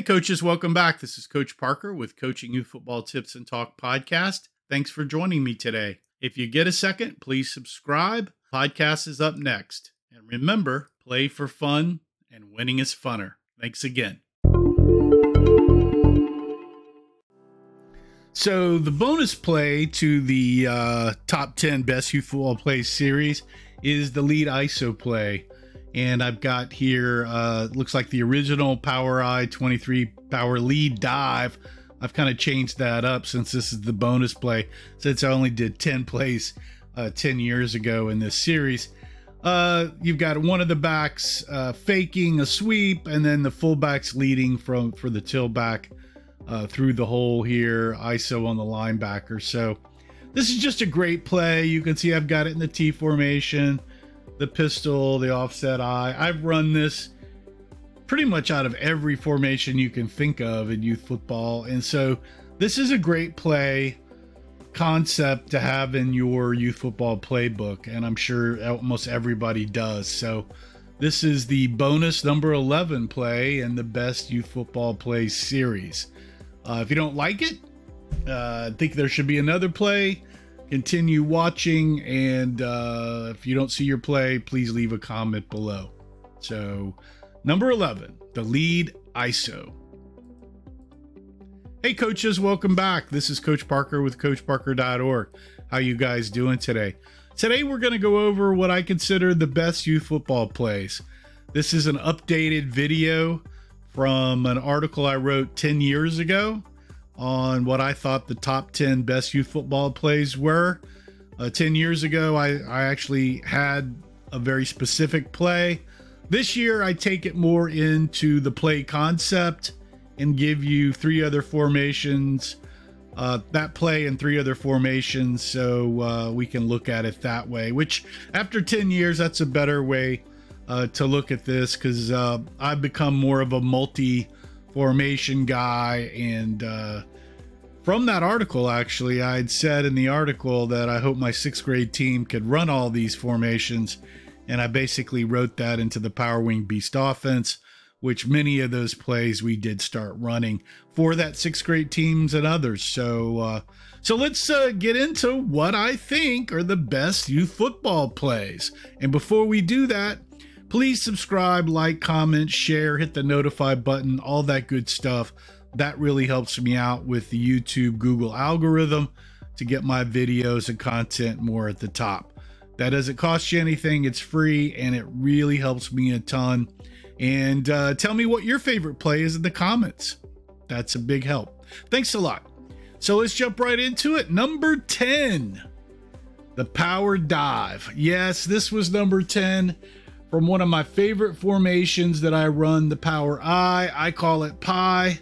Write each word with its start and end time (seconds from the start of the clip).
Hey, 0.00 0.04
coaches, 0.04 0.42
welcome 0.42 0.72
back. 0.72 0.98
This 0.98 1.18
is 1.18 1.26
Coach 1.26 1.58
Parker 1.58 1.92
with 1.92 2.16
Coaching 2.16 2.54
Youth 2.54 2.68
Football 2.68 3.02
Tips 3.02 3.34
and 3.34 3.46
Talk 3.46 3.78
podcast. 3.78 4.48
Thanks 4.70 4.90
for 4.90 5.04
joining 5.04 5.44
me 5.44 5.54
today. 5.54 5.98
If 6.22 6.38
you 6.38 6.46
get 6.46 6.66
a 6.66 6.72
second, 6.72 7.20
please 7.20 7.52
subscribe. 7.52 8.32
Podcast 8.50 9.06
is 9.06 9.20
up 9.20 9.36
next. 9.36 9.92
And 10.10 10.26
remember, 10.26 10.88
play 11.06 11.28
for 11.28 11.46
fun, 11.46 12.00
and 12.32 12.50
winning 12.50 12.78
is 12.78 12.94
funner. 12.94 13.34
Thanks 13.60 13.84
again. 13.84 14.22
So, 18.32 18.78
the 18.78 18.90
bonus 18.90 19.34
play 19.34 19.84
to 19.84 20.22
the 20.22 20.66
uh, 20.66 21.12
top 21.26 21.56
10 21.56 21.82
best 21.82 22.14
youth 22.14 22.24
football 22.24 22.56
plays 22.56 22.88
series 22.88 23.42
is 23.82 24.12
the 24.12 24.22
lead 24.22 24.46
ISO 24.46 24.98
play 24.98 25.44
and 25.94 26.22
I've 26.22 26.40
got 26.40 26.72
here 26.72 27.26
uh, 27.26 27.68
looks 27.72 27.94
like 27.94 28.10
the 28.10 28.22
original 28.22 28.76
Power 28.76 29.22
I 29.22 29.46
23 29.46 30.06
Power 30.30 30.58
Lead 30.58 31.00
Dive. 31.00 31.58
I've 32.00 32.14
kind 32.14 32.30
of 32.30 32.38
changed 32.38 32.78
that 32.78 33.04
up 33.04 33.26
since 33.26 33.52
this 33.52 33.72
is 33.72 33.82
the 33.82 33.92
bonus 33.92 34.32
play, 34.32 34.68
since 34.98 35.22
I 35.22 35.30
only 35.30 35.50
did 35.50 35.78
10 35.78 36.04
plays 36.04 36.54
uh, 36.96 37.10
10 37.10 37.38
years 37.38 37.74
ago 37.74 38.08
in 38.08 38.18
this 38.18 38.34
series. 38.34 38.88
Uh, 39.42 39.88
you've 40.02 40.18
got 40.18 40.38
one 40.38 40.60
of 40.60 40.68
the 40.68 40.76
backs 40.76 41.44
uh, 41.50 41.72
faking 41.72 42.40
a 42.40 42.46
sweep, 42.46 43.06
and 43.06 43.24
then 43.24 43.42
the 43.42 43.50
fullbacks 43.50 44.14
leading 44.14 44.56
from 44.56 44.92
for 44.92 45.10
the 45.10 45.20
tailback 45.20 45.86
uh, 46.46 46.66
through 46.66 46.92
the 46.92 47.06
hole 47.06 47.42
here. 47.42 47.94
ISO 47.94 48.46
on 48.46 48.56
the 48.56 48.62
linebacker. 48.62 49.40
So 49.40 49.78
this 50.32 50.50
is 50.50 50.58
just 50.58 50.82
a 50.82 50.86
great 50.86 51.24
play. 51.24 51.64
You 51.64 51.80
can 51.80 51.96
see 51.96 52.14
I've 52.14 52.26
got 52.26 52.46
it 52.46 52.52
in 52.52 52.58
the 52.58 52.68
T 52.68 52.90
formation 52.90 53.80
the 54.40 54.46
pistol, 54.46 55.18
the 55.18 55.30
offset 55.30 55.82
eye. 55.82 56.16
I've 56.18 56.42
run 56.42 56.72
this 56.72 57.10
pretty 58.06 58.24
much 58.24 58.50
out 58.50 58.64
of 58.64 58.74
every 58.76 59.14
formation 59.14 59.76
you 59.76 59.90
can 59.90 60.08
think 60.08 60.40
of 60.40 60.70
in 60.70 60.82
youth 60.82 61.06
football. 61.06 61.64
And 61.64 61.84
so 61.84 62.16
this 62.56 62.78
is 62.78 62.90
a 62.90 62.96
great 62.96 63.36
play 63.36 63.98
concept 64.72 65.50
to 65.50 65.60
have 65.60 65.94
in 65.94 66.14
your 66.14 66.54
youth 66.54 66.78
football 66.78 67.18
playbook. 67.18 67.86
And 67.86 68.06
I'm 68.06 68.16
sure 68.16 68.66
almost 68.66 69.08
everybody 69.08 69.66
does. 69.66 70.08
So 70.08 70.46
this 70.98 71.22
is 71.22 71.46
the 71.46 71.66
bonus 71.66 72.24
number 72.24 72.54
11 72.54 73.08
play 73.08 73.60
in 73.60 73.74
the 73.74 73.84
best 73.84 74.30
youth 74.30 74.46
football 74.46 74.94
play 74.94 75.28
series. 75.28 76.06
Uh, 76.64 76.80
if 76.82 76.88
you 76.88 76.96
don't 76.96 77.14
like 77.14 77.42
it, 77.42 77.58
uh, 78.26 78.70
think 78.70 78.94
there 78.94 79.08
should 79.08 79.26
be 79.26 79.38
another 79.38 79.68
play 79.68 80.22
continue 80.70 81.22
watching. 81.22 82.00
And 82.02 82.62
uh, 82.62 83.32
if 83.34 83.46
you 83.46 83.54
don't 83.54 83.70
see 83.70 83.84
your 83.84 83.98
play, 83.98 84.38
please 84.38 84.72
leave 84.72 84.92
a 84.92 84.98
comment 84.98 85.48
below. 85.50 85.90
So, 86.38 86.94
number 87.44 87.70
11, 87.70 88.16
the 88.34 88.42
lead 88.42 88.94
ISO. 89.14 89.72
Hey, 91.82 91.94
coaches, 91.94 92.38
welcome 92.38 92.74
back. 92.74 93.10
This 93.10 93.30
is 93.30 93.40
Coach 93.40 93.66
Parker 93.66 94.00
with 94.02 94.18
CoachParker.org. 94.18 95.28
How 95.70 95.78
you 95.78 95.96
guys 95.96 96.30
doing 96.30 96.58
today? 96.58 96.96
Today, 97.36 97.62
we're 97.62 97.78
going 97.78 97.92
to 97.92 97.98
go 97.98 98.18
over 98.18 98.54
what 98.54 98.70
I 98.70 98.82
consider 98.82 99.34
the 99.34 99.46
best 99.46 99.86
youth 99.86 100.04
football 100.04 100.46
plays. 100.46 101.02
This 101.52 101.74
is 101.74 101.86
an 101.86 101.96
updated 101.96 102.66
video 102.66 103.42
from 103.88 104.46
an 104.46 104.58
article 104.58 105.06
I 105.06 105.16
wrote 105.16 105.56
10 105.56 105.80
years 105.80 106.18
ago 106.18 106.62
on 107.20 107.66
what 107.66 107.82
I 107.82 107.92
thought 107.92 108.26
the 108.26 108.34
top 108.34 108.72
10 108.72 109.02
best 109.02 109.34
youth 109.34 109.48
football 109.48 109.90
plays 109.90 110.38
were. 110.38 110.80
Uh, 111.38 111.50
10 111.50 111.74
years 111.74 112.02
ago, 112.02 112.34
I, 112.34 112.56
I 112.66 112.84
actually 112.84 113.42
had 113.46 113.94
a 114.32 114.38
very 114.38 114.64
specific 114.64 115.30
play. 115.30 115.82
This 116.30 116.56
year, 116.56 116.82
I 116.82 116.94
take 116.94 117.26
it 117.26 117.34
more 117.34 117.68
into 117.68 118.40
the 118.40 118.50
play 118.50 118.82
concept 118.82 119.72
and 120.16 120.36
give 120.36 120.64
you 120.64 120.92
three 120.92 121.22
other 121.22 121.42
formations, 121.42 122.56
uh, 123.16 123.40
that 123.50 123.74
play 123.74 124.06
and 124.06 124.18
three 124.18 124.38
other 124.38 124.54
formations, 124.54 125.42
so 125.42 126.00
uh, 126.00 126.30
we 126.30 126.46
can 126.46 126.68
look 126.68 126.88
at 126.88 127.04
it 127.04 127.20
that 127.20 127.46
way. 127.46 127.72
Which, 127.72 128.04
after 128.32 128.62
10 128.62 128.90
years, 128.90 129.18
that's 129.18 129.40
a 129.40 129.46
better 129.46 129.82
way 129.82 130.22
uh, 130.68 130.86
to 130.88 131.04
look 131.04 131.30
at 131.30 131.44
this 131.44 131.76
because 131.76 132.10
uh, 132.10 132.38
I've 132.58 132.80
become 132.80 133.14
more 133.14 133.40
of 133.40 133.52
a 133.52 133.60
multi 133.60 134.28
formation 134.72 135.44
guy 135.44 136.10
and 136.14 136.62
uh, 136.62 137.02
from 137.90 138.06
that 138.06 138.22
article, 138.22 138.70
actually, 138.70 139.20
I 139.20 139.38
had 139.38 139.50
said 139.50 139.84
in 139.84 139.96
the 139.96 140.06
article 140.06 140.68
that 140.68 140.88
I 140.88 141.00
hope 141.00 141.16
my 141.16 141.32
sixth 141.32 141.64
grade 141.64 141.92
team 141.92 142.24
could 142.24 142.46
run 142.46 142.70
all 142.70 142.88
these 142.88 143.16
formations. 143.16 143.98
And 144.46 144.60
I 144.60 144.68
basically 144.68 145.24
wrote 145.24 145.56
that 145.56 145.80
into 145.80 145.98
the 145.98 146.08
Power 146.08 146.40
Wing 146.40 146.62
Beast 146.62 146.94
offense, 146.96 147.58
which 147.98 148.28
many 148.28 148.60
of 148.60 148.70
those 148.70 148.94
plays 148.94 149.42
we 149.42 149.56
did 149.56 149.80
start 149.80 150.14
running 150.18 150.62
for 150.94 151.16
that 151.16 151.36
sixth 151.36 151.64
grade 151.64 151.90
teams 151.90 152.32
and 152.32 152.46
others. 152.46 152.84
So, 152.84 153.38
uh, 153.40 153.60
so 154.02 154.14
let's 154.14 154.48
uh, 154.48 154.70
get 154.70 154.94
into 154.94 155.42
what 155.42 155.74
I 155.74 155.96
think 155.96 156.52
are 156.52 156.62
the 156.62 156.76
best 156.76 157.28
youth 157.28 157.54
football 157.54 158.08
plays. 158.08 158.70
And 159.00 159.10
before 159.10 159.46
we 159.46 159.62
do 159.62 159.88
that, 159.88 160.20
please 160.68 161.02
subscribe, 161.02 161.68
like, 161.68 162.00
comment, 162.00 162.50
share, 162.50 162.98
hit 162.98 163.14
the 163.14 163.24
notify 163.24 163.74
button, 163.74 164.20
all 164.20 164.44
that 164.44 164.68
good 164.68 164.88
stuff 164.88 165.32
that 165.74 165.98
really 165.98 166.26
helps 166.26 166.60
me 166.60 166.76
out 166.76 167.04
with 167.04 167.30
the 167.30 167.60
YouTube 167.60 167.98
Google 167.98 168.34
algorithm 168.34 169.08
to 169.56 169.64
get 169.64 169.84
my 169.84 170.04
videos 170.04 170.68
and 170.68 170.78
content 170.78 171.40
more 171.40 171.68
at 171.68 171.78
the 171.78 171.88
top. 171.88 172.32
That 172.76 172.90
doesn't 172.90 173.16
cost 173.16 173.52
you 173.52 173.60
anything, 173.60 174.04
it's 174.04 174.18
free, 174.18 174.74
and 174.74 174.94
it 174.94 175.04
really 175.08 175.58
helps 175.58 175.92
me 175.92 176.12
a 176.12 176.18
ton. 176.18 176.68
And 177.18 177.68
uh, 177.68 177.94
tell 177.94 178.14
me 178.14 178.24
what 178.24 178.44
your 178.44 178.58
favorite 178.58 178.98
play 178.98 179.22
is 179.22 179.36
in 179.36 179.42
the 179.42 179.50
comments. 179.50 180.16
That's 180.66 180.94
a 180.94 180.98
big 180.98 181.24
help. 181.24 181.66
Thanks 181.90 182.14
a 182.14 182.18
lot. 182.18 182.46
So 182.98 183.16
let's 183.16 183.34
jump 183.34 183.60
right 183.60 183.78
into 183.78 184.16
it. 184.16 184.30
Number 184.30 184.76
10, 184.76 185.62
the 186.54 186.64
power 186.64 187.18
dive. 187.18 187.92
Yes, 187.94 188.44
this 188.44 188.72
was 188.72 188.90
number 188.90 189.22
10 189.22 189.76
from 190.30 190.46
one 190.46 190.60
of 190.60 190.68
my 190.68 190.82
favorite 190.82 191.36
formations 191.36 192.20
that 192.22 192.32
I 192.32 192.46
run, 192.46 192.88
the 192.88 192.96
power 192.96 193.42
I. 193.42 193.90
I 193.94 194.10
call 194.10 194.44
it 194.44 194.60
pi. 194.60 195.20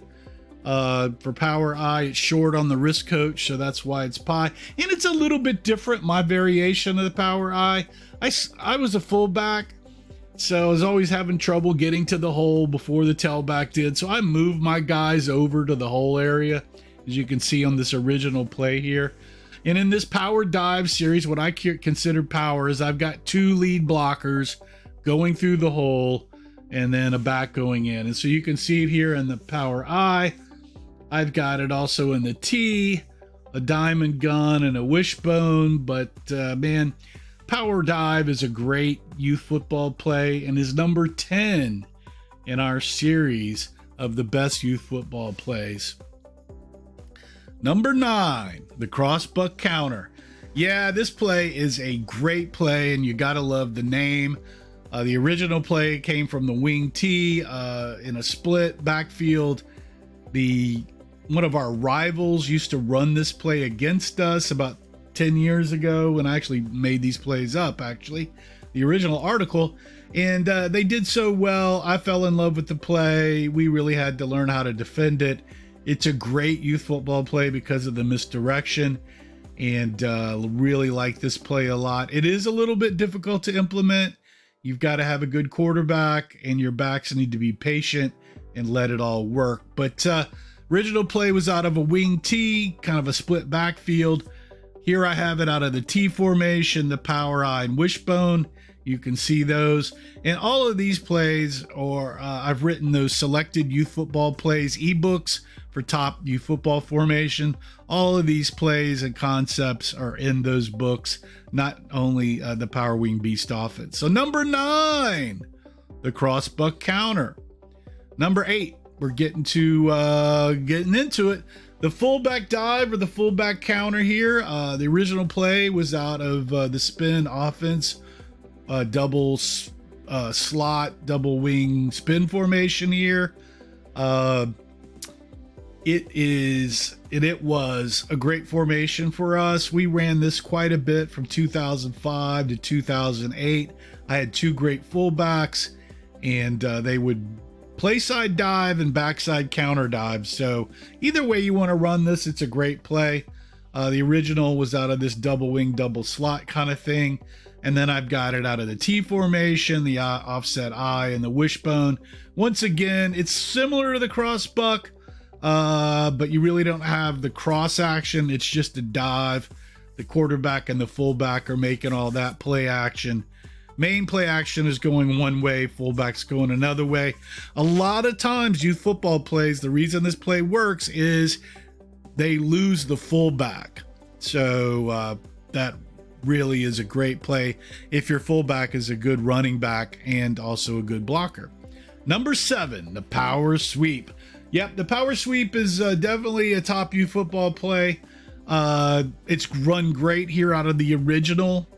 Uh, 0.64 1.10
for 1.20 1.32
Power 1.32 1.74
I, 1.74 2.02
it's 2.02 2.18
short 2.18 2.54
on 2.54 2.68
the 2.68 2.76
wrist 2.76 3.06
coach, 3.06 3.46
so 3.46 3.56
that's 3.56 3.84
why 3.84 4.04
it's 4.04 4.18
pi. 4.18 4.46
And 4.46 4.90
it's 4.92 5.04
a 5.04 5.10
little 5.10 5.38
bit 5.38 5.62
different, 5.62 6.02
my 6.02 6.20
variation 6.20 6.98
of 6.98 7.04
the 7.04 7.10
Power 7.10 7.54
Eye. 7.54 7.86
I, 8.20 8.30
I 8.58 8.76
was 8.76 8.94
a 8.94 9.00
fullback, 9.00 9.74
so 10.36 10.66
I 10.66 10.70
was 10.70 10.82
always 10.82 11.08
having 11.08 11.38
trouble 11.38 11.72
getting 11.72 12.04
to 12.06 12.18
the 12.18 12.32
hole 12.32 12.66
before 12.66 13.04
the 13.04 13.14
tailback 13.14 13.72
did. 13.72 13.96
So 13.96 14.08
I 14.08 14.20
moved 14.20 14.60
my 14.60 14.80
guys 14.80 15.28
over 15.28 15.64
to 15.64 15.74
the 15.74 15.88
hole 15.88 16.18
area, 16.18 16.62
as 17.06 17.16
you 17.16 17.24
can 17.24 17.40
see 17.40 17.64
on 17.64 17.76
this 17.76 17.94
original 17.94 18.44
play 18.44 18.80
here. 18.80 19.14
And 19.64 19.78
in 19.78 19.90
this 19.90 20.04
power 20.04 20.44
dive 20.44 20.90
series, 20.90 21.26
what 21.26 21.38
I 21.38 21.50
consider 21.50 22.22
power 22.22 22.68
is 22.68 22.82
I've 22.82 22.98
got 22.98 23.24
two 23.24 23.54
lead 23.54 23.88
blockers 23.88 24.56
going 25.04 25.34
through 25.34 25.58
the 25.58 25.70
hole 25.70 26.28
and 26.70 26.92
then 26.92 27.14
a 27.14 27.18
back 27.18 27.52
going 27.52 27.86
in. 27.86 28.06
And 28.06 28.16
so 28.16 28.28
you 28.28 28.42
can 28.42 28.56
see 28.56 28.82
it 28.82 28.88
here 28.88 29.14
in 29.14 29.28
the 29.28 29.36
power 29.36 29.84
I. 29.86 30.34
I've 31.10 31.32
got 31.32 31.60
it 31.60 31.72
also 31.72 32.12
in 32.12 32.22
the 32.22 32.34
T, 32.34 33.02
a 33.54 33.60
diamond 33.60 34.20
gun, 34.20 34.62
and 34.62 34.76
a 34.76 34.84
wishbone. 34.84 35.78
But 35.78 36.12
uh, 36.30 36.56
man, 36.56 36.94
Power 37.46 37.82
Dive 37.82 38.28
is 38.28 38.42
a 38.42 38.48
great 38.48 39.00
youth 39.16 39.40
football 39.40 39.90
play 39.90 40.44
and 40.44 40.58
is 40.58 40.74
number 40.74 41.08
10 41.08 41.86
in 42.46 42.60
our 42.60 42.80
series 42.80 43.70
of 43.98 44.16
the 44.16 44.24
best 44.24 44.62
youth 44.62 44.82
football 44.82 45.32
plays. 45.32 45.96
Number 47.60 47.92
nine, 47.92 48.66
the 48.78 48.86
crossbuck 48.86 49.58
counter. 49.58 50.10
Yeah, 50.54 50.90
this 50.90 51.10
play 51.10 51.54
is 51.54 51.80
a 51.80 51.98
great 51.98 52.52
play, 52.52 52.94
and 52.94 53.04
you 53.04 53.14
gotta 53.14 53.40
love 53.40 53.74
the 53.74 53.82
name. 53.82 54.38
Uh, 54.92 55.04
the 55.04 55.16
original 55.16 55.60
play 55.60 55.98
came 55.98 56.26
from 56.26 56.46
the 56.46 56.52
wing 56.52 56.90
T 56.90 57.42
uh, 57.44 57.96
in 58.02 58.16
a 58.16 58.22
split 58.22 58.82
backfield. 58.84 59.64
The 60.32 60.84
one 61.28 61.44
of 61.44 61.54
our 61.54 61.72
rivals 61.72 62.48
used 62.48 62.70
to 62.70 62.78
run 62.78 63.14
this 63.14 63.32
play 63.32 63.64
against 63.64 64.20
us 64.20 64.50
about 64.50 64.78
10 65.14 65.36
years 65.36 65.72
ago 65.72 66.12
when 66.12 66.26
I 66.26 66.36
actually 66.36 66.60
made 66.60 67.02
these 67.02 67.18
plays 67.18 67.54
up, 67.54 67.80
actually, 67.80 68.32
the 68.72 68.84
original 68.84 69.18
article. 69.18 69.76
And 70.14 70.48
uh, 70.48 70.68
they 70.68 70.84
did 70.84 71.06
so 71.06 71.30
well. 71.30 71.82
I 71.84 71.98
fell 71.98 72.24
in 72.24 72.36
love 72.36 72.56
with 72.56 72.66
the 72.66 72.74
play. 72.74 73.48
We 73.48 73.68
really 73.68 73.94
had 73.94 74.16
to 74.18 74.26
learn 74.26 74.48
how 74.48 74.62
to 74.62 74.72
defend 74.72 75.20
it. 75.20 75.40
It's 75.84 76.06
a 76.06 76.12
great 76.12 76.60
youth 76.60 76.82
football 76.82 77.24
play 77.24 77.50
because 77.50 77.86
of 77.86 77.94
the 77.94 78.04
misdirection 78.04 78.98
and 79.58 80.02
uh, 80.02 80.40
really 80.50 80.90
like 80.90 81.18
this 81.18 81.36
play 81.36 81.66
a 81.66 81.76
lot. 81.76 82.12
It 82.12 82.24
is 82.24 82.46
a 82.46 82.50
little 82.50 82.76
bit 82.76 82.96
difficult 82.96 83.42
to 83.44 83.56
implement. 83.56 84.14
You've 84.62 84.78
got 84.78 84.96
to 84.96 85.04
have 85.04 85.22
a 85.22 85.26
good 85.26 85.50
quarterback, 85.50 86.36
and 86.44 86.60
your 86.60 86.72
backs 86.72 87.14
need 87.14 87.32
to 87.32 87.38
be 87.38 87.52
patient 87.52 88.12
and 88.54 88.70
let 88.70 88.90
it 88.90 89.00
all 89.00 89.26
work. 89.26 89.62
But 89.76 90.06
uh, 90.06 90.26
Original 90.70 91.04
play 91.04 91.32
was 91.32 91.48
out 91.48 91.64
of 91.64 91.76
a 91.76 91.80
wing 91.80 92.18
T, 92.18 92.78
kind 92.82 92.98
of 92.98 93.08
a 93.08 93.12
split 93.12 93.48
backfield. 93.48 94.28
Here 94.82 95.04
I 95.04 95.14
have 95.14 95.40
it 95.40 95.48
out 95.48 95.62
of 95.62 95.72
the 95.72 95.80
T 95.80 96.08
formation, 96.08 96.88
the 96.88 96.98
power 96.98 97.44
I 97.44 97.64
and 97.64 97.76
wishbone. 97.76 98.46
You 98.84 98.98
can 98.98 99.16
see 99.16 99.42
those. 99.42 99.92
And 100.24 100.38
all 100.38 100.66
of 100.66 100.78
these 100.78 100.98
plays, 100.98 101.64
or 101.74 102.18
uh, 102.18 102.24
I've 102.44 102.64
written 102.64 102.92
those 102.92 103.14
selected 103.14 103.70
youth 103.70 103.88
football 103.88 104.32
plays 104.32 104.78
ebooks 104.78 105.40
for 105.70 105.82
top 105.82 106.20
youth 106.24 106.44
football 106.44 106.80
formation. 106.80 107.54
All 107.86 108.16
of 108.16 108.26
these 108.26 108.50
plays 108.50 109.02
and 109.02 109.14
concepts 109.14 109.92
are 109.92 110.16
in 110.16 110.40
those 110.40 110.70
books, 110.70 111.18
not 111.52 111.82
only 111.90 112.42
uh, 112.42 112.54
the 112.54 112.66
Power 112.66 112.96
Wing 112.96 113.18
Beast 113.18 113.52
offense. 113.54 113.98
So, 113.98 114.08
number 114.08 114.42
nine, 114.42 115.42
the 116.00 116.10
cross 116.10 116.48
buck 116.48 116.80
counter. 116.80 117.36
Number 118.16 118.44
eight, 118.48 118.77
we're 119.00 119.10
getting 119.10 119.42
to 119.44 119.90
uh, 119.90 120.52
getting 120.52 120.94
into 120.94 121.30
it. 121.30 121.42
The 121.80 121.90
fullback 121.90 122.48
dive 122.48 122.92
or 122.92 122.96
the 122.96 123.06
fullback 123.06 123.60
counter 123.60 124.00
here. 124.00 124.42
Uh, 124.42 124.76
the 124.76 124.88
original 124.88 125.26
play 125.26 125.70
was 125.70 125.94
out 125.94 126.20
of 126.20 126.52
uh, 126.52 126.66
the 126.66 126.80
spin 126.80 127.28
offense, 127.28 128.02
uh, 128.68 128.82
double 128.82 129.38
uh, 130.08 130.32
slot, 130.32 131.06
double 131.06 131.38
wing 131.38 131.92
spin 131.92 132.26
formation 132.26 132.90
here. 132.90 133.34
Uh, 133.94 134.46
it 135.84 136.08
is 136.14 136.96
and 137.12 137.24
it 137.24 137.42
was 137.42 138.04
a 138.10 138.16
great 138.16 138.46
formation 138.46 139.10
for 139.10 139.38
us. 139.38 139.72
We 139.72 139.86
ran 139.86 140.20
this 140.20 140.40
quite 140.40 140.72
a 140.72 140.78
bit 140.78 141.10
from 141.10 141.24
2005 141.26 142.48
to 142.48 142.56
2008. 142.56 143.70
I 144.08 144.16
had 144.16 144.32
two 144.32 144.52
great 144.52 144.88
fullbacks, 144.88 145.70
and 146.22 146.62
uh, 146.64 146.80
they 146.80 146.98
would 146.98 147.38
play 147.78 147.98
side 147.98 148.36
dive 148.36 148.80
and 148.80 148.92
backside 148.92 149.50
counter 149.50 149.88
dive. 149.88 150.26
So 150.26 150.68
either 151.00 151.24
way 151.24 151.40
you 151.40 151.54
want 151.54 151.70
to 151.70 151.74
run 151.74 152.04
this, 152.04 152.26
it's 152.26 152.42
a 152.42 152.46
great 152.46 152.82
play. 152.82 153.24
Uh, 153.72 153.88
the 153.90 154.02
original 154.02 154.56
was 154.56 154.74
out 154.74 154.90
of 154.90 155.00
this 155.00 155.14
double 155.14 155.52
wing, 155.52 155.72
double 155.72 156.02
slot 156.02 156.46
kind 156.46 156.70
of 156.70 156.80
thing. 156.80 157.20
And 157.62 157.76
then 157.76 157.88
I've 157.88 158.08
got 158.08 158.34
it 158.34 158.44
out 158.44 158.60
of 158.60 158.66
the 158.66 158.76
T 158.76 159.00
formation, 159.00 159.84
the 159.84 159.98
uh, 159.98 160.04
offset 160.04 160.72
I, 160.76 161.08
and 161.08 161.22
the 161.22 161.30
wishbone. 161.30 161.98
Once 162.36 162.62
again, 162.62 163.14
it's 163.14 163.32
similar 163.32 163.94
to 163.94 163.98
the 163.98 164.08
cross 164.08 164.46
buck, 164.46 164.90
uh, 165.42 166.10
but 166.12 166.30
you 166.30 166.40
really 166.40 166.64
don't 166.64 166.80
have 166.80 167.20
the 167.22 167.30
cross 167.30 167.78
action. 167.80 168.30
It's 168.30 168.46
just 168.46 168.76
a 168.76 168.82
dive. 168.82 169.48
The 169.96 170.04
quarterback 170.04 170.68
and 170.68 170.80
the 170.80 170.86
fullback 170.86 171.50
are 171.50 171.56
making 171.56 171.92
all 171.92 172.12
that 172.12 172.38
play 172.38 172.68
action. 172.68 173.24
Main 173.78 174.06
play 174.06 174.26
action 174.26 174.66
is 174.66 174.80
going 174.80 175.18
one 175.18 175.40
way, 175.40 175.68
fullback's 175.68 176.24
going 176.24 176.50
another 176.50 176.84
way. 176.84 177.14
A 177.54 177.62
lot 177.62 178.04
of 178.04 178.18
times, 178.18 178.64
youth 178.64 178.80
football 178.80 179.20
plays, 179.20 179.60
the 179.60 179.70
reason 179.70 180.02
this 180.02 180.16
play 180.16 180.42
works 180.42 180.88
is 180.88 181.38
they 182.16 182.38
lose 182.38 182.86
the 182.86 182.96
fullback. 182.96 183.84
So 184.18 184.88
uh, 184.88 185.16
that 185.52 185.76
really 186.24 186.64
is 186.64 186.80
a 186.80 186.84
great 186.84 187.22
play 187.22 187.56
if 187.92 188.10
your 188.10 188.18
fullback 188.18 188.74
is 188.74 188.90
a 188.90 188.96
good 188.96 189.20
running 189.20 189.60
back 189.60 190.00
and 190.04 190.40
also 190.40 190.78
a 190.78 190.82
good 190.82 191.06
blocker. 191.06 191.52
Number 192.04 192.34
seven, 192.34 192.94
the 192.94 193.02
power 193.02 193.58
sweep. 193.58 194.10
Yep, 194.50 194.74
the 194.74 194.84
power 194.84 195.14
sweep 195.14 195.54
is 195.54 195.80
uh, 195.80 195.94
definitely 195.94 196.54
a 196.54 196.60
top 196.60 196.94
youth 196.94 197.10
football 197.10 197.52
play. 197.52 198.00
Uh, 198.48 199.04
it's 199.28 199.54
run 199.54 199.92
great 199.92 200.30
here 200.30 200.52
out 200.52 200.66
of 200.66 200.78
the 200.78 200.96
original 200.96 201.68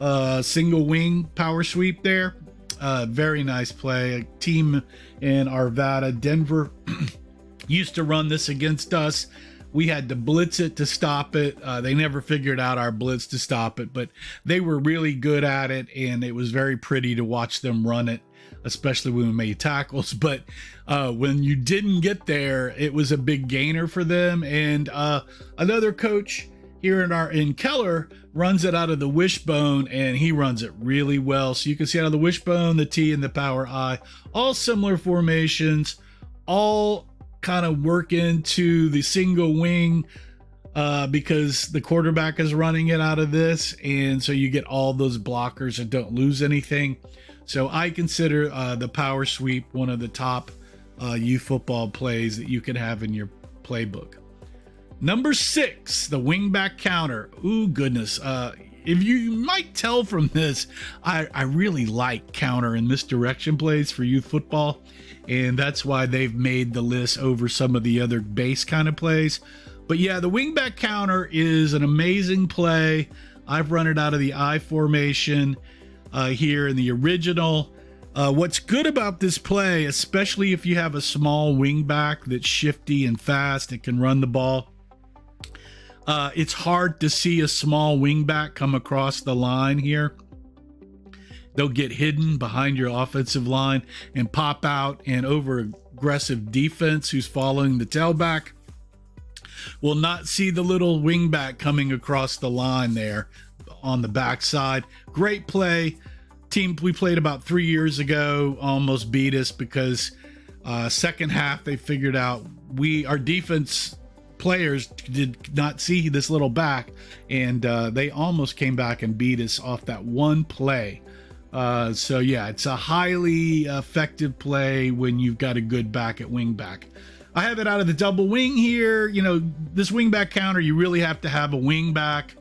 uh, 0.00 0.42
single 0.42 0.86
wing 0.86 1.24
power 1.34 1.62
sweep 1.62 2.02
there. 2.02 2.36
Uh, 2.80 3.06
very 3.08 3.42
nice 3.42 3.72
play. 3.72 4.20
A 4.20 4.24
team 4.38 4.82
in 5.20 5.48
Arvada, 5.48 6.18
Denver, 6.18 6.70
used 7.66 7.94
to 7.96 8.04
run 8.04 8.28
this 8.28 8.48
against 8.48 8.94
us. 8.94 9.26
We 9.72 9.88
had 9.88 10.08
to 10.08 10.16
blitz 10.16 10.60
it 10.60 10.76
to 10.76 10.86
stop 10.86 11.36
it. 11.36 11.60
Uh, 11.62 11.80
they 11.80 11.94
never 11.94 12.20
figured 12.20 12.58
out 12.58 12.78
our 12.78 12.90
blitz 12.92 13.26
to 13.28 13.38
stop 13.38 13.78
it, 13.80 13.92
but 13.92 14.08
they 14.44 14.60
were 14.60 14.78
really 14.78 15.14
good 15.14 15.44
at 15.44 15.70
it, 15.70 15.88
and 15.94 16.24
it 16.24 16.32
was 16.32 16.50
very 16.50 16.76
pretty 16.76 17.14
to 17.16 17.24
watch 17.24 17.60
them 17.60 17.86
run 17.86 18.08
it, 18.08 18.22
especially 18.64 19.10
when 19.10 19.26
we 19.26 19.32
made 19.32 19.58
tackles. 19.58 20.14
But 20.18 20.44
uh, 20.86 21.12
when 21.12 21.42
you 21.42 21.54
didn't 21.54 22.00
get 22.00 22.24
there, 22.24 22.70
it 22.78 22.94
was 22.94 23.12
a 23.12 23.18
big 23.18 23.48
gainer 23.48 23.86
for 23.86 24.04
them. 24.04 24.42
And 24.42 24.88
uh, 24.88 25.22
another 25.58 25.92
coach 25.92 26.48
here 26.80 27.02
in 27.02 27.12
our 27.12 27.30
in 27.30 27.54
Keller 27.54 28.08
runs 28.32 28.64
it 28.64 28.74
out 28.74 28.90
of 28.90 29.00
the 29.00 29.08
wishbone 29.08 29.88
and 29.88 30.16
he 30.16 30.32
runs 30.32 30.62
it 30.62 30.72
really 30.78 31.18
well. 31.18 31.54
So 31.54 31.70
you 31.70 31.76
can 31.76 31.86
see 31.86 31.98
out 31.98 32.06
of 32.06 32.12
the 32.12 32.18
wishbone, 32.18 32.76
the 32.76 32.86
T 32.86 33.12
and 33.12 33.22
the 33.22 33.28
power 33.28 33.66
I, 33.66 33.98
all 34.32 34.54
similar 34.54 34.96
formations, 34.96 35.96
all 36.46 37.06
kind 37.40 37.66
of 37.66 37.84
work 37.84 38.12
into 38.12 38.88
the 38.90 39.02
single 39.02 39.58
wing 39.60 40.04
uh, 40.74 41.06
because 41.08 41.66
the 41.68 41.80
quarterback 41.80 42.38
is 42.38 42.54
running 42.54 42.88
it 42.88 43.00
out 43.00 43.18
of 43.18 43.30
this. 43.30 43.74
And 43.82 44.22
so 44.22 44.32
you 44.32 44.50
get 44.50 44.64
all 44.64 44.92
those 44.92 45.18
blockers 45.18 45.78
and 45.80 45.90
don't 45.90 46.12
lose 46.12 46.42
anything. 46.42 46.96
So 47.44 47.68
I 47.68 47.90
consider 47.90 48.50
uh, 48.52 48.76
the 48.76 48.88
power 48.88 49.24
sweep 49.24 49.64
one 49.72 49.88
of 49.88 50.00
the 50.00 50.08
top 50.08 50.50
uh, 51.02 51.14
youth 51.14 51.42
football 51.42 51.90
plays 51.90 52.36
that 52.36 52.48
you 52.48 52.60
can 52.60 52.76
have 52.76 53.02
in 53.02 53.14
your 53.14 53.30
playbook. 53.62 54.14
Number 55.00 55.32
six, 55.32 56.08
the 56.08 56.18
wingback 56.18 56.78
counter. 56.78 57.30
Ooh, 57.44 57.68
goodness. 57.68 58.18
Uh, 58.18 58.52
if 58.84 59.02
you, 59.02 59.32
might 59.32 59.74
tell 59.74 60.02
from 60.02 60.28
this, 60.28 60.66
I, 61.04 61.28
I 61.32 61.42
really 61.42 61.86
like 61.86 62.32
counter 62.32 62.74
and 62.74 62.88
misdirection 62.88 63.56
plays 63.56 63.92
for 63.92 64.02
youth 64.02 64.26
football. 64.26 64.82
And 65.28 65.58
that's 65.58 65.84
why 65.84 66.06
they've 66.06 66.34
made 66.34 66.72
the 66.72 66.82
list 66.82 67.18
over 67.18 67.48
some 67.48 67.76
of 67.76 67.84
the 67.84 68.00
other 68.00 68.20
base 68.20 68.64
kind 68.64 68.88
of 68.88 68.96
plays. 68.96 69.40
But 69.86 69.98
yeah, 69.98 70.20
the 70.20 70.30
wingback 70.30 70.76
counter 70.76 71.28
is 71.30 71.74
an 71.74 71.84
amazing 71.84 72.48
play. 72.48 73.08
I've 73.46 73.70
run 73.70 73.86
it 73.86 73.98
out 73.98 74.14
of 74.14 74.20
the 74.20 74.34
I 74.34 74.58
formation 74.58 75.56
uh, 76.12 76.28
here 76.28 76.66
in 76.66 76.76
the 76.76 76.90
original. 76.90 77.72
Uh, 78.14 78.32
what's 78.32 78.58
good 78.58 78.86
about 78.86 79.20
this 79.20 79.38
play, 79.38 79.84
especially 79.84 80.52
if 80.52 80.66
you 80.66 80.74
have 80.76 80.94
a 80.94 81.00
small 81.00 81.54
wingback 81.54 82.24
that's 82.24 82.48
shifty 82.48 83.04
and 83.04 83.20
fast, 83.20 83.70
it 83.70 83.82
can 83.82 84.00
run 84.00 84.20
the 84.20 84.26
ball 84.26 84.72
uh, 86.08 86.30
it's 86.34 86.54
hard 86.54 86.98
to 87.00 87.10
see 87.10 87.42
a 87.42 87.48
small 87.48 87.98
wingback 87.98 88.54
come 88.54 88.74
across 88.74 89.20
the 89.20 89.36
line 89.36 89.78
here. 89.78 90.16
They'll 91.54 91.68
get 91.68 91.92
hidden 91.92 92.38
behind 92.38 92.78
your 92.78 92.88
offensive 92.88 93.46
line 93.46 93.82
and 94.14 94.32
pop 94.32 94.64
out, 94.64 95.02
and 95.04 95.26
over 95.26 95.58
aggressive 95.58 96.50
defense 96.50 97.10
who's 97.10 97.26
following 97.26 97.76
the 97.76 97.84
tailback 97.84 98.52
will 99.82 99.96
not 99.96 100.26
see 100.26 100.50
the 100.50 100.62
little 100.62 101.00
wingback 101.00 101.58
coming 101.58 101.92
across 101.92 102.38
the 102.38 102.48
line 102.48 102.94
there 102.94 103.28
on 103.82 104.00
the 104.00 104.08
backside. 104.08 104.84
Great 105.12 105.46
play. 105.46 105.98
Team 106.48 106.74
we 106.80 106.90
played 106.90 107.18
about 107.18 107.44
three 107.44 107.66
years 107.66 107.98
ago 107.98 108.56
almost 108.62 109.12
beat 109.12 109.34
us 109.34 109.52
because 109.52 110.12
uh, 110.64 110.88
second 110.88 111.28
half 111.28 111.64
they 111.64 111.76
figured 111.76 112.16
out 112.16 112.46
we 112.72 113.04
our 113.04 113.18
defense 113.18 113.98
players 114.38 114.86
did 114.86 115.56
not 115.56 115.80
see 115.80 116.08
this 116.08 116.30
little 116.30 116.50
back, 116.50 116.90
and 117.28 117.64
uh, 117.64 117.90
they 117.90 118.10
almost 118.10 118.56
came 118.56 118.76
back 118.76 119.02
and 119.02 119.16
beat 119.16 119.40
us 119.40 119.60
off 119.60 119.84
that 119.86 120.04
one 120.04 120.44
play. 120.44 121.02
Uh, 121.52 121.92
so 121.92 122.18
yeah, 122.18 122.48
it's 122.48 122.66
a 122.66 122.76
highly 122.76 123.64
effective 123.64 124.38
play 124.38 124.90
when 124.90 125.18
you've 125.18 125.38
got 125.38 125.56
a 125.56 125.60
good 125.60 125.90
back 125.90 126.20
at 126.20 126.30
wing 126.30 126.52
back. 126.52 126.86
I 127.34 127.42
have 127.42 127.58
it 127.58 127.66
out 127.66 127.80
of 127.80 127.86
the 127.86 127.92
double 127.92 128.28
wing 128.28 128.56
here. 128.56 129.08
You 129.08 129.22
know, 129.22 129.42
this 129.74 129.90
wing 129.92 130.10
back 130.10 130.30
counter, 130.30 130.60
you 130.60 130.74
really 130.74 131.00
have 131.00 131.20
to 131.22 131.28
have 131.28 131.52
a 131.52 131.56
wing 131.56 131.92
back. 131.92 132.34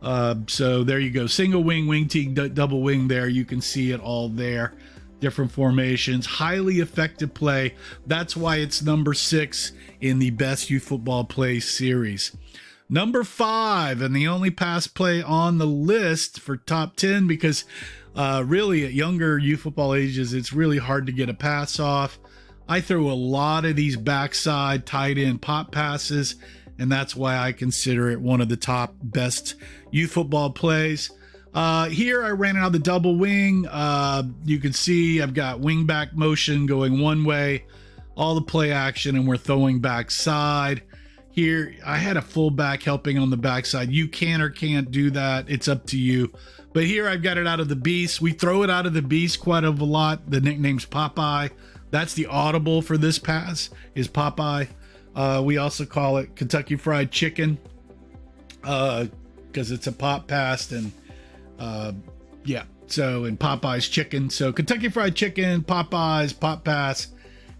Uh, 0.00 0.34
so 0.48 0.82
there 0.82 0.98
you 0.98 1.10
go, 1.10 1.28
single 1.28 1.62
wing, 1.62 1.86
wing 1.86 2.08
T, 2.08 2.26
d- 2.26 2.48
double 2.48 2.82
wing. 2.82 3.06
There 3.06 3.28
you 3.28 3.44
can 3.44 3.60
see 3.60 3.92
it 3.92 4.00
all 4.00 4.28
there 4.28 4.74
different 5.22 5.52
formations, 5.52 6.26
highly 6.26 6.80
effective 6.80 7.32
play. 7.32 7.74
That's 8.06 8.36
why 8.36 8.56
it's 8.56 8.82
number 8.82 9.14
six 9.14 9.72
in 10.00 10.18
the 10.18 10.30
best 10.30 10.68
youth 10.68 10.82
football 10.82 11.24
play 11.24 11.60
series. 11.60 12.36
Number 12.90 13.24
five, 13.24 14.02
and 14.02 14.14
the 14.14 14.26
only 14.26 14.50
pass 14.50 14.86
play 14.86 15.22
on 15.22 15.56
the 15.56 15.66
list 15.66 16.40
for 16.40 16.56
top 16.58 16.96
10 16.96 17.26
because 17.26 17.64
uh, 18.14 18.42
really 18.44 18.84
at 18.84 18.92
younger 18.92 19.38
youth 19.38 19.60
football 19.60 19.94
ages, 19.94 20.34
it's 20.34 20.52
really 20.52 20.78
hard 20.78 21.06
to 21.06 21.12
get 21.12 21.30
a 21.30 21.34
pass 21.34 21.80
off. 21.80 22.18
I 22.68 22.80
throw 22.80 23.08
a 23.08 23.14
lot 23.14 23.64
of 23.64 23.76
these 23.76 23.96
backside 23.96 24.86
tight 24.86 25.18
end 25.18 25.40
pop 25.40 25.70
passes, 25.70 26.34
and 26.78 26.90
that's 26.90 27.14
why 27.14 27.38
I 27.38 27.52
consider 27.52 28.10
it 28.10 28.20
one 28.20 28.40
of 28.40 28.48
the 28.48 28.56
top 28.56 28.94
best 29.00 29.54
youth 29.92 30.10
football 30.10 30.50
plays. 30.50 31.12
Uh, 31.54 31.88
here 31.88 32.24
I 32.24 32.30
ran 32.30 32.56
out 32.56 32.72
the 32.72 32.78
double 32.78 33.16
wing. 33.16 33.66
Uh, 33.70 34.22
you 34.44 34.58
can 34.58 34.72
see 34.72 35.20
I've 35.20 35.34
got 35.34 35.60
wing 35.60 35.84
back 35.84 36.14
motion 36.14 36.66
going 36.66 37.00
one 37.00 37.24
way, 37.24 37.64
all 38.16 38.34
the 38.34 38.42
play 38.42 38.72
action, 38.72 39.16
and 39.16 39.26
we're 39.28 39.36
throwing 39.36 39.80
back 39.80 40.10
side. 40.10 40.82
Here 41.30 41.74
I 41.84 41.96
had 41.96 42.16
a 42.16 42.22
fullback 42.22 42.82
helping 42.82 43.18
on 43.18 43.30
the 43.30 43.36
backside. 43.36 43.90
You 43.90 44.08
can 44.08 44.40
or 44.40 44.50
can't 44.50 44.90
do 44.90 45.10
that. 45.10 45.48
It's 45.48 45.68
up 45.68 45.86
to 45.86 45.98
you. 45.98 46.32
But 46.72 46.84
here 46.84 47.08
I've 47.08 47.22
got 47.22 47.36
it 47.36 47.46
out 47.46 47.60
of 47.60 47.68
the 47.68 47.76
beast. 47.76 48.20
We 48.20 48.32
throw 48.32 48.62
it 48.62 48.70
out 48.70 48.86
of 48.86 48.94
the 48.94 49.02
beast 49.02 49.40
quite 49.40 49.64
a 49.64 49.70
lot. 49.70 50.30
The 50.30 50.40
nickname's 50.40 50.86
Popeye. 50.86 51.50
That's 51.90 52.14
the 52.14 52.26
audible 52.26 52.80
for 52.80 52.96
this 52.96 53.18
pass 53.18 53.68
is 53.94 54.08
Popeye. 54.08 54.68
Uh, 55.14 55.42
we 55.44 55.58
also 55.58 55.84
call 55.84 56.16
it 56.16 56.34
Kentucky 56.36 56.76
Fried 56.76 57.10
Chicken 57.10 57.58
because 58.60 59.08
uh, 59.70 59.74
it's 59.74 59.86
a 59.86 59.92
pop 59.92 60.26
pass 60.26 60.72
and 60.72 60.92
uh, 61.62 61.92
yeah. 62.44 62.64
So, 62.88 63.24
in 63.24 63.38
Popeye's 63.38 63.88
chicken. 63.88 64.28
So, 64.28 64.52
Kentucky 64.52 64.88
Fried 64.88 65.14
Chicken, 65.14 65.62
Popeye's, 65.62 66.32
Pop 66.32 66.64
Pass. 66.64 67.08